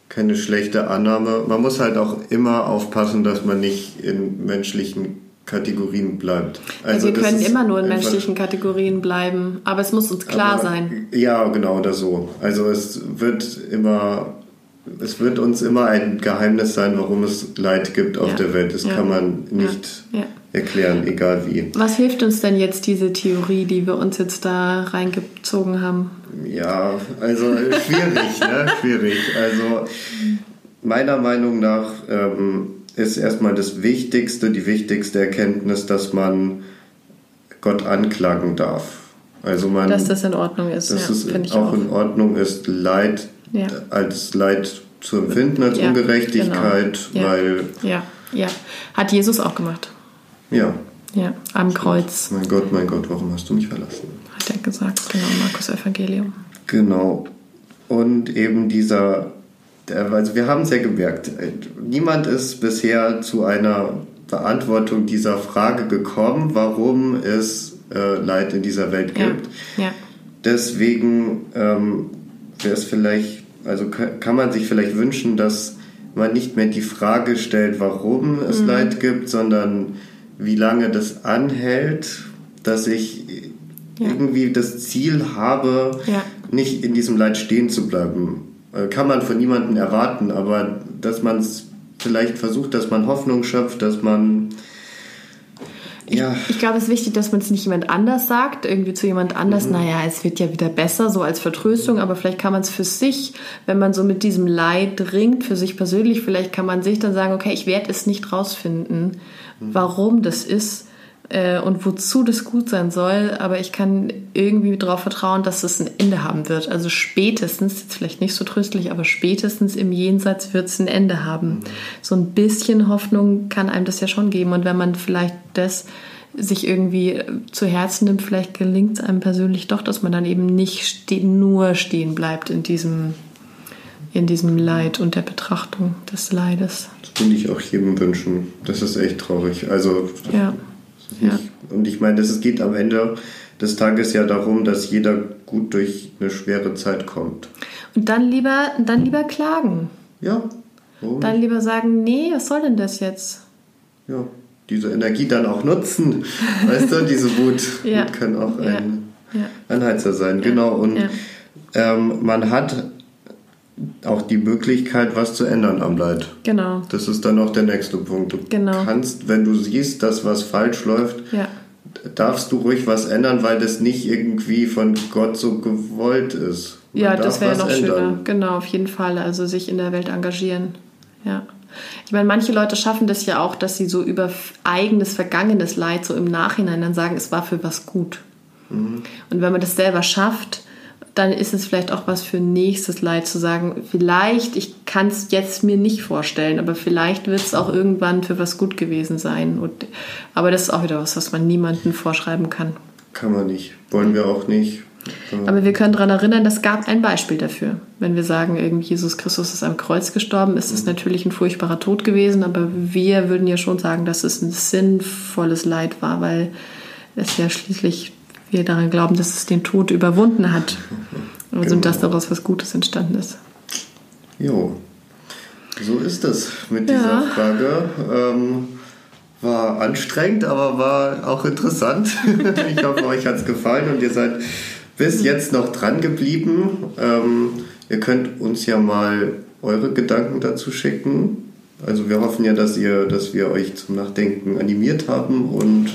keine 0.09 0.37
schlechte 0.37 0.89
Annahme. 0.89 1.45
Man 1.47 1.63
muss 1.63 1.81
halt 1.81 1.97
auch 1.97 2.19
immer 2.31 2.67
aufpassen, 2.67 3.25
dass 3.25 3.45
man 3.45 3.61
nicht 3.61 4.01
in 4.03 4.45
menschlichen 4.45 5.21
Kategorien 5.47 6.19
bleibt. 6.19 6.61
Also, 6.83 7.09
wir 7.09 7.15
können 7.15 7.41
immer 7.41 7.65
nur 7.65 7.81
in 7.81 7.89
menschlichen 7.89 8.35
Kategorien 8.35 9.01
bleiben, 9.01 9.61
aber 9.65 9.83
es 9.83 9.93
muss 9.93 10.11
uns 10.11 10.27
klar 10.27 10.55
aber, 10.55 10.63
sein. 10.63 11.07
Ja, 11.13 11.45
genau, 11.49 11.79
oder 11.79 11.93
so. 11.93 12.31
Also 12.41 12.71
es 12.71 13.03
wird 13.19 13.59
immer, 13.71 14.35
es 15.01 15.21
wird 15.21 15.39
uns 15.39 15.61
immer 15.63 15.85
ein 15.87 16.19
Geheimnis 16.21 16.75
sein, 16.75 16.95
warum 16.97 17.25
es 17.25 17.57
Leid 17.57 17.93
gibt 17.95 18.17
auf 18.17 18.31
Ja. 18.31 18.37
der 18.37 18.55
Welt. 18.55 18.73
Das 18.75 18.85
Ja. 18.85 18.95
kann 18.95 19.09
man 19.09 19.45
nicht. 19.51 20.05
Erklären, 20.55 21.07
egal 21.07 21.43
wie. 21.47 21.71
Was 21.75 21.97
hilft 21.97 22.23
uns 22.23 22.41
denn 22.41 22.57
jetzt 22.57 22.87
diese 22.87 23.13
Theorie, 23.13 23.65
die 23.65 23.87
wir 23.87 23.97
uns 23.97 24.19
jetzt 24.19 24.45
da 24.45 24.85
reingezogen 24.85 25.83
haben? 25.83 26.11
Ja, 26.45 26.95
also 27.21 27.57
schwierig, 27.57 28.41
ne? 28.41 28.67
Schwierig. 28.81 29.19
Also 29.41 29.87
meiner 30.83 31.19
Meinung 31.19 31.59
nach 31.59 31.91
ähm, 32.09 32.69
ist 32.97 33.17
erstmal 33.17 33.55
das 33.55 33.83
Wichtigste, 33.83 34.51
die 34.51 34.65
wichtigste 34.67 35.19
Erkenntnis, 35.21 35.87
dass 35.87 36.13
man 36.13 36.63
Gott 37.61 37.85
anklagen 37.85 38.57
darf. 38.57 38.85
Also 39.43 39.69
man, 39.69 39.91
Dass 39.91 40.05
das 40.07 40.23
in 40.25 40.35
Ordnung 40.35 40.71
ist. 40.71 40.91
dass 40.91 41.09
ja, 41.27 41.37
es 41.37 41.53
auch, 41.53 41.69
auch. 41.69 41.75
in 41.75 41.91
Ordnung 41.91 42.37
ist, 42.37 42.67
Leid 42.67 43.29
Ja. 43.53 43.67
als 43.91 44.35
Leid 44.35 44.83
zu 45.01 45.19
empfinden, 45.19 45.63
als 45.63 45.79
Ja, 45.79 45.89
Ungerechtigkeit, 45.89 46.99
genau. 47.13 47.27
Weil 47.27 47.65
Ja, 47.83 48.03
ja. 48.33 48.47
Hat 48.95 49.13
Jesus 49.13 49.41
auch 49.41 49.55
gemacht. 49.55 49.91
Ja, 50.51 50.75
Ja, 51.15 51.33
am 51.53 51.73
Kreuz 51.73 52.31
mein 52.33 52.49
Gott, 52.49 52.73
mein 52.73 52.87
Gott, 52.87 53.09
warum 53.09 53.33
hast 53.33 53.49
du 53.49 53.55
mich 53.55 53.69
verlassen? 53.69 54.09
hat 54.35 54.51
er 54.51 54.59
gesagt. 54.59 55.01
Genau, 55.11 55.25
Markus 55.43 55.69
Evangelium. 55.69 56.33
Genau. 56.67 57.27
Und 57.89 58.35
eben 58.37 58.69
dieser, 58.69 59.33
also 59.91 60.35
wir 60.35 60.47
haben 60.47 60.63
es 60.63 60.71
ja 60.71 60.79
gemerkt, 60.79 61.29
äh, 61.29 61.53
niemand 61.87 62.27
ist 62.27 62.61
bisher 62.61 63.21
zu 63.21 63.45
einer 63.45 63.91
Beantwortung 64.29 65.07
dieser 65.07 65.39
Frage 65.39 65.87
gekommen, 65.87 66.51
warum 66.55 67.15
es 67.17 67.77
äh, 67.95 68.17
Leid 68.17 68.53
in 68.55 68.63
dieser 68.63 68.91
Welt 68.91 69.17
Ja, 69.19 69.27
gibt. 69.27 69.49
ja. 69.77 69.93
Deswegen 70.45 71.47
ähm, 71.55 72.11
wäre 72.63 72.75
es 72.75 72.85
vielleicht, 72.85 73.45
also 73.65 73.89
ka- 73.89 74.07
kann 74.21 74.37
man 74.37 74.53
sich 74.53 74.67
vielleicht 74.67 74.97
wünschen, 74.97 75.37
dass 75.37 75.77
man 76.15 76.33
nicht 76.33 76.57
mehr 76.57 76.67
die 76.67 76.83
Frage 76.83 77.37
stellt, 77.37 77.81
warum 77.81 78.41
es 78.41 78.61
Mhm. 78.61 78.67
Leid 78.67 79.01
gibt, 79.01 79.29
sondern 79.29 79.95
wie 80.39 80.57
lange 80.57 80.91
das 80.91 81.25
anhält, 81.25 82.25
dass 82.63 82.87
ich 82.87 83.25
Ja. 83.99 84.09
irgendwie 84.09 84.53
das 84.53 84.81
Ziel 84.89 85.25
habe, 85.37 86.01
Ja. 86.07 86.23
nicht 86.51 86.83
in 86.85 86.95
diesem 86.95 87.17
Leid 87.17 87.37
stehen 87.37 87.69
zu 87.69 87.87
bleiben. 87.89 88.57
Äh, 88.73 88.89
Kann 88.89 89.07
man 89.07 89.23
von 89.23 89.39
niemandem 89.39 89.77
erwarten, 89.77 90.31
aber 90.33 90.81
dass 91.01 91.23
man 91.23 91.39
es 91.39 91.67
vielleicht 91.99 92.37
versucht, 92.39 92.75
dass 92.75 92.91
man 92.91 93.07
Hoffnung 93.07 93.45
schöpft, 93.45 93.83
dass 93.83 94.03
man 94.03 94.49
ja, 96.11 96.37
Ich 96.51 96.59
glaube, 96.59 96.77
es 96.77 96.85
ist 96.85 96.91
wichtig, 96.91 97.15
dass 97.15 97.33
man 97.33 97.41
es 97.41 97.51
nicht 97.51 97.65
jemand 97.65 97.89
anders 97.89 98.29
sagt, 98.29 98.67
irgendwie 98.67 98.93
zu 98.93 99.07
jemand 99.07 99.33
Mhm. 99.33 99.39
anders, 99.39 99.71
naja, 99.71 100.03
es 100.07 100.23
wird 100.23 100.39
ja 100.39 100.53
wieder 100.53 100.69
besser, 100.69 101.09
so 101.09 101.23
als 101.23 101.41
Vertröstung, 101.41 101.99
aber 101.99 102.15
vielleicht 102.15 102.39
kann 102.39 102.53
man 102.53 102.61
es 102.61 102.69
für 102.69 102.85
sich, 102.85 103.33
wenn 103.65 103.79
man 103.79 103.95
so 103.95 104.05
mit 104.05 104.23
diesem 104.23 104.47
Leid 104.47 105.13
ringt, 105.15 105.45
für 105.45 105.57
sich 105.57 105.79
persönlich, 105.79 106.21
vielleicht 106.21 106.53
kann 106.53 106.67
man 106.67 106.83
sich 106.83 106.99
dann 106.99 107.15
sagen, 107.15 107.33
okay, 107.33 107.55
ich 107.55 107.67
werde 107.67 107.91
es 107.91 108.07
nicht 108.07 108.33
rausfinden, 108.33 109.03
Mhm. 109.07 109.11
Warum 109.61 110.23
das 110.23 110.45
ist 110.45 110.87
äh, 111.29 111.59
und 111.59 111.85
wozu 111.87 112.23
das 112.23 112.45
gut 112.45 112.69
sein 112.69 112.91
soll, 112.91 113.37
aber 113.39 113.59
ich 113.59 113.73
kann 113.73 114.13
irgendwie 114.35 114.77
darauf 114.77 115.01
vertrauen, 115.01 115.43
dass 115.43 115.63
es 115.65 115.81
ein 115.81 115.91
Ende 115.99 116.23
haben 116.23 116.49
wird. 116.49 116.69
Also 116.69 116.89
spätestens, 116.89 117.81
jetzt 117.81 117.95
vielleicht 117.95 118.21
nicht 118.21 118.35
so 118.35 118.45
tröstlich, 118.45 118.91
aber 118.91 119.05
spätestens 119.05 119.77
im 119.77 119.93
Jenseits 119.93 120.55
wird 120.55 120.69
es 120.69 120.79
ein 120.79 120.89
Ende 120.89 121.25
haben. 121.25 121.61
So 122.03 122.15
ein 122.15 122.33
bisschen 122.33 122.89
Hoffnung 122.89 123.49
kann 123.49 123.71
einem 123.71 123.85
das 123.85 124.01
ja 124.01 124.07
schon 124.07 124.31
geben. 124.31 124.53
Und 124.53 124.65
wenn 124.65 124.77
man 124.77 124.95
vielleicht 124.95 125.35
das 125.55 125.87
sich 126.37 126.67
irgendwie 126.67 127.11
äh, 127.11 127.25
zu 127.51 127.67
Herzen 127.67 128.07
nimmt, 128.07 128.23
vielleicht 128.23 128.55
gelingt 128.55 128.99
es 128.99 129.05
einem 129.05 129.21
persönlich 129.21 129.69
doch, 129.69 129.83
dass 129.83 130.03
man 130.03 130.13
dann 130.13 130.25
eben 130.25 130.47
nicht 130.47 130.85
ste 130.85 131.25
nur 131.25 131.75
stehen 131.75 132.15
bleibt 132.15 132.51
in 132.51 132.63
diesem, 132.63 133.15
in 134.15 134.27
diesem 134.27 134.57
Leid 134.57 135.01
und 135.01 135.15
der 135.17 135.23
Betrachtung 135.23 135.95
des 136.11 136.33
Leides. 136.33 136.89
das 137.03 137.23
würde 137.25 137.35
ich 137.37 137.51
auch 137.51 137.61
jedem 137.61 137.99
wünschen. 138.01 138.53
Das 138.65 138.81
ist 138.81 138.97
echt 138.97 139.19
traurig. 139.19 139.71
Also 139.71 140.09
Ja. 140.33 140.55
Ja. 141.21 141.39
Und 141.71 141.87
ich 141.87 142.01
meine, 142.01 142.21
es 142.23 142.41
geht 142.41 142.61
am 142.63 142.75
Ende 142.75 143.17
des 143.61 143.77
Tages 143.77 144.13
ja 144.15 144.25
darum, 144.25 144.65
dass 144.65 144.91
jeder 144.91 145.15
gut 145.47 145.75
durch 145.75 146.11
eine 146.21 146.31
schwere 146.31 146.75
Zeit 146.75 147.07
kommt. 147.07 147.49
Und 147.95 148.09
dann 148.09 148.31
lieber, 148.31 148.71
dann 148.85 149.05
lieber 149.05 149.25
klagen. 149.25 149.91
Ja, 150.21 150.43
warum 151.01 151.21
Dann 151.21 151.41
lieber 151.41 151.61
sagen, 151.61 152.03
nee, 152.05 152.31
was 152.35 152.47
soll 152.47 152.63
denn 152.63 152.77
das 152.77 153.01
jetzt? 153.01 153.41
ja, 154.09 154.25
diese 154.71 154.91
Energie 154.93 155.27
dann 155.29 155.45
auch 155.47 155.63
nutzen. 155.65 156.25
weißt 156.67 156.91
du, 156.91 157.03
diese 157.05 157.37
Wut, 157.39 157.63
Ja. 157.85 158.05
Kann 158.07 158.37
auch 158.37 158.59
ein 158.59 159.03
Ja. 159.33 159.47
Anheizer 159.69 160.13
sein. 160.13 160.41
Genau. 160.41 160.75
Und 160.77 160.99
ähm, 161.75 162.25
man 162.25 162.51
hat 162.51 162.91
auch 164.05 164.23
die 164.23 164.37
Möglichkeit, 164.37 165.17
was 165.17 165.35
zu 165.35 165.45
ändern 165.45 165.83
am 165.83 165.97
Leid. 165.97 166.29
Genau. 166.45 166.83
Das 166.91 167.09
ist 167.09 167.25
dann 167.25 167.39
auch 167.41 167.51
der 167.51 167.65
nächste 167.65 167.97
Punkt. 167.99 168.33
Du 168.33 168.39
Genau. 168.49 168.85
kannst, 168.85 169.27
wenn 169.29 169.45
du 169.45 169.55
siehst, 169.55 170.03
dass 170.03 170.25
was 170.25 170.43
falsch 170.45 170.85
läuft, 170.85 171.33
Ja. 171.33 171.49
darfst 172.15 172.53
du 172.53 172.59
ruhig 172.59 172.87
was 172.87 173.07
ändern, 173.07 173.43
weil 173.43 173.59
das 173.59 173.81
nicht 173.81 174.07
irgendwie 174.07 174.67
von 174.67 174.95
Gott 175.11 175.37
so 175.37 175.59
gewollt 175.59 176.35
ist. 176.35 176.79
Man 176.93 177.03
Ja, 177.03 177.17
das 177.17 177.41
wäre 177.41 177.53
was 177.53 177.59
noch 177.59 177.69
ändern. 177.71 177.97
schöner. 177.99 178.19
Genau, 178.25 178.57
auf 178.59 178.67
jeden 178.67 178.87
Fall. 178.87 179.19
Also 179.19 179.47
sich 179.47 179.69
in 179.69 179.79
der 179.79 179.91
Welt 179.91 180.09
engagieren. 180.09 180.77
Ja. 181.25 181.43
Ich 182.07 182.13
meine, 182.13 182.27
manche 182.27 182.53
Leute 182.53 182.77
schaffen 182.77 183.09
das 183.09 183.27
ja 183.27 183.41
auch, 183.41 183.57
dass 183.57 183.77
sie 183.77 183.89
so 183.89 184.03
über 184.05 184.31
eigenes, 184.63 185.15
vergangenes 185.15 185.75
Leid 185.75 186.05
so 186.05 186.15
im 186.15 186.27
Nachhinein 186.27 186.81
dann 186.83 186.95
sagen, 186.95 187.17
es 187.17 187.33
war 187.33 187.43
für 187.43 187.65
was 187.65 187.87
gut. 187.87 188.21
Mhm. 188.71 189.03
Und 189.31 189.41
wenn 189.41 189.51
man 189.51 189.61
das 189.61 189.75
selber 189.75 190.05
schafft, 190.05 190.61
dann 191.15 191.33
ist 191.33 191.55
es 191.55 191.67
vielleicht 191.67 191.93
auch 191.93 192.07
was 192.07 192.23
für 192.23 192.39
nächstes 192.39 193.01
Leid 193.01 193.27
zu 193.27 193.39
sagen, 193.39 193.83
vielleicht, 193.89 194.57
ich 194.57 194.85
kann 194.85 195.07
es 195.09 195.31
jetzt 195.31 195.63
mir 195.63 195.77
nicht 195.77 196.03
vorstellen, 196.03 196.59
aber 196.59 196.75
vielleicht 196.75 197.29
wird 197.29 197.41
es 197.41 197.55
auch 197.55 197.73
irgendwann 197.73 198.25
für 198.25 198.39
was 198.39 198.59
gut 198.59 198.77
gewesen 198.77 199.19
sein. 199.19 199.59
Und, 199.59 199.87
aber 200.35 200.51
das 200.51 200.63
ist 200.63 200.71
auch 200.71 200.83
wieder 200.83 201.01
was, 201.01 201.17
was 201.17 201.31
man 201.31 201.47
niemandem 201.47 201.93
vorschreiben 201.93 202.51
kann. 202.51 202.73
Kann 203.13 203.33
man 203.33 203.47
nicht. 203.47 203.75
Wollen 203.91 204.13
wir 204.13 204.27
auch 204.27 204.49
nicht. 204.49 204.83
Aber 205.47 205.65
wir 205.65 205.73
können 205.73 205.93
daran 205.93 206.11
erinnern, 206.11 206.47
es 206.47 206.63
gab 206.63 206.89
ein 206.89 207.03
Beispiel 207.03 207.37
dafür. 207.37 207.77
Wenn 207.99 208.17
wir 208.17 208.25
sagen, 208.25 208.57
irgendwie 208.57 208.89
Jesus 208.89 209.19
Christus 209.19 209.53
ist 209.53 209.63
am 209.63 209.77
Kreuz 209.77 210.13
gestorben, 210.13 210.57
ist 210.57 210.73
es 210.73 210.87
natürlich 210.87 211.27
ein 211.27 211.33
furchtbarer 211.33 211.79
Tod 211.79 212.05
gewesen, 212.05 212.43
aber 212.43 212.69
wir 212.75 213.29
würden 213.29 213.47
ja 213.47 213.59
schon 213.59 213.79
sagen, 213.79 214.07
dass 214.07 214.25
es 214.25 214.41
ein 214.41 214.51
sinnvolles 214.51 215.67
Leid 215.67 216.01
war, 216.01 216.23
weil 216.23 216.53
es 217.17 217.37
ja 217.37 217.51
schließlich 217.51 218.14
wir 218.55 218.65
daran 218.65 218.89
glauben, 218.89 219.15
dass 219.17 219.35
es 219.37 219.45
den 219.47 219.63
Tod 219.63 219.91
überwunden 219.91 220.53
hat. 220.53 220.79
Also 221.53 221.71
Genau. 221.71 221.81
dass 221.83 222.01
daraus 222.01 222.31
was 222.31 222.43
Gutes 222.43 222.75
entstanden 222.75 223.19
ist. 223.19 223.37
Jo. 224.39 224.77
So 225.83 225.99
ist 225.99 226.25
es 226.25 226.51
mit 226.71 226.89
Ja. 226.89 226.97
dieser 226.97 227.23
Frage. 227.35 227.89
Ähm, 228.13 228.69
war 229.43 229.81
anstrengend, 229.83 230.45
aber 230.45 230.79
war 230.79 231.29
auch 231.29 231.45
interessant. 231.45 232.09
ich 232.77 232.83
hoffe, 232.83 233.05
euch 233.07 233.27
hat 233.27 233.37
es 233.37 233.45
gefallen 233.45 233.93
und 233.95 234.03
ihr 234.03 234.11
seid 234.11 234.41
bis 234.97 235.23
jetzt 235.23 235.53
noch 235.53 235.71
dran 235.71 236.01
geblieben. 236.01 236.85
Ähm, 236.99 237.51
ihr 237.91 238.01
könnt 238.01 238.41
uns 238.41 238.65
ja 238.67 238.79
mal 238.79 239.35
eure 239.61 239.93
Gedanken 239.93 240.41
dazu 240.41 240.71
schicken. 240.73 241.53
Also 241.87 242.09
wir 242.09 242.21
hoffen 242.21 242.45
ja, 242.45 242.55
dass 242.55 242.77
ihr, 242.79 243.07
dass 243.07 243.35
wir 243.35 243.51
euch 243.51 243.75
zum 243.75 243.97
Nachdenken 243.97 244.59
animiert 244.59 245.09
haben 245.09 245.51
und 245.51 245.91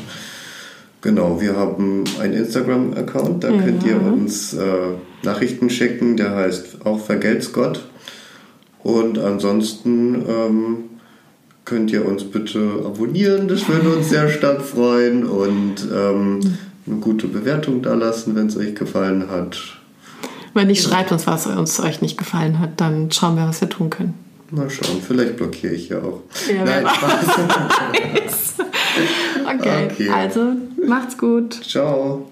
genau, 1.02 1.40
wir 1.42 1.56
haben 1.56 2.04
einen 2.20 2.34
Instagram-Account, 2.34 3.44
da 3.44 3.50
könnt 3.50 3.84
ihr 3.86 4.02
uns 4.02 4.54
äh, 4.54 4.94
Nachrichten 5.24 5.70
schicken, 5.70 6.18
der 6.18 6.36
heißt 6.36 6.86
auch 6.86 7.00
Vergelt's 7.00 7.52
Gott. 7.52 7.84
Und 8.82 9.20
ansonsten 9.20 10.26
ähm, 10.28 10.78
könnt 11.66 11.92
ihr 11.92 12.06
uns 12.06 12.24
bitte 12.24 12.84
abonnieren, 12.86 13.48
das 13.48 13.68
würde 13.68 13.90
uns 13.90 14.10
sehr 14.10 14.30
stark 14.38 14.62
freuen 14.62 15.26
und 15.26 15.88
ähm, 15.94 16.40
eine 16.88 16.96
gute 17.00 17.28
Bewertung 17.28 17.82
da 17.82 17.94
lassen, 17.94 18.36
wenn 18.36 18.48
es 18.48 18.58
euch 18.58 18.76
gefallen 18.76 19.30
hat. 19.30 19.58
Wenn 20.54 20.68
nicht, 20.68 20.84
schreibt 20.84 21.12
uns, 21.12 21.28
was 21.28 21.46
uns 21.46 21.80
euch 21.80 22.02
nicht 22.02 22.18
gefallen 22.18 22.60
hat, 22.60 22.82
dann 22.82 23.12
schauen 23.12 23.36
wir, 23.36 23.48
was 23.48 23.62
wir 23.62 23.70
tun 23.70 23.90
können. 23.90 24.16
Mal 24.52 24.70
schauen, 24.70 25.00
vielleicht 25.06 25.38
blockiere 25.38 25.74
ich 25.74 25.90
ja 25.90 26.00
auch. 26.00 26.22
Ja, 26.52 26.66
Nein. 26.66 26.88
Spaß. 26.88 28.56
Okay, 29.56 29.86
Okay. 29.86 30.10
also 30.10 30.54
macht's 30.86 31.18
gut. 31.18 31.60
Ciao. 31.64 32.28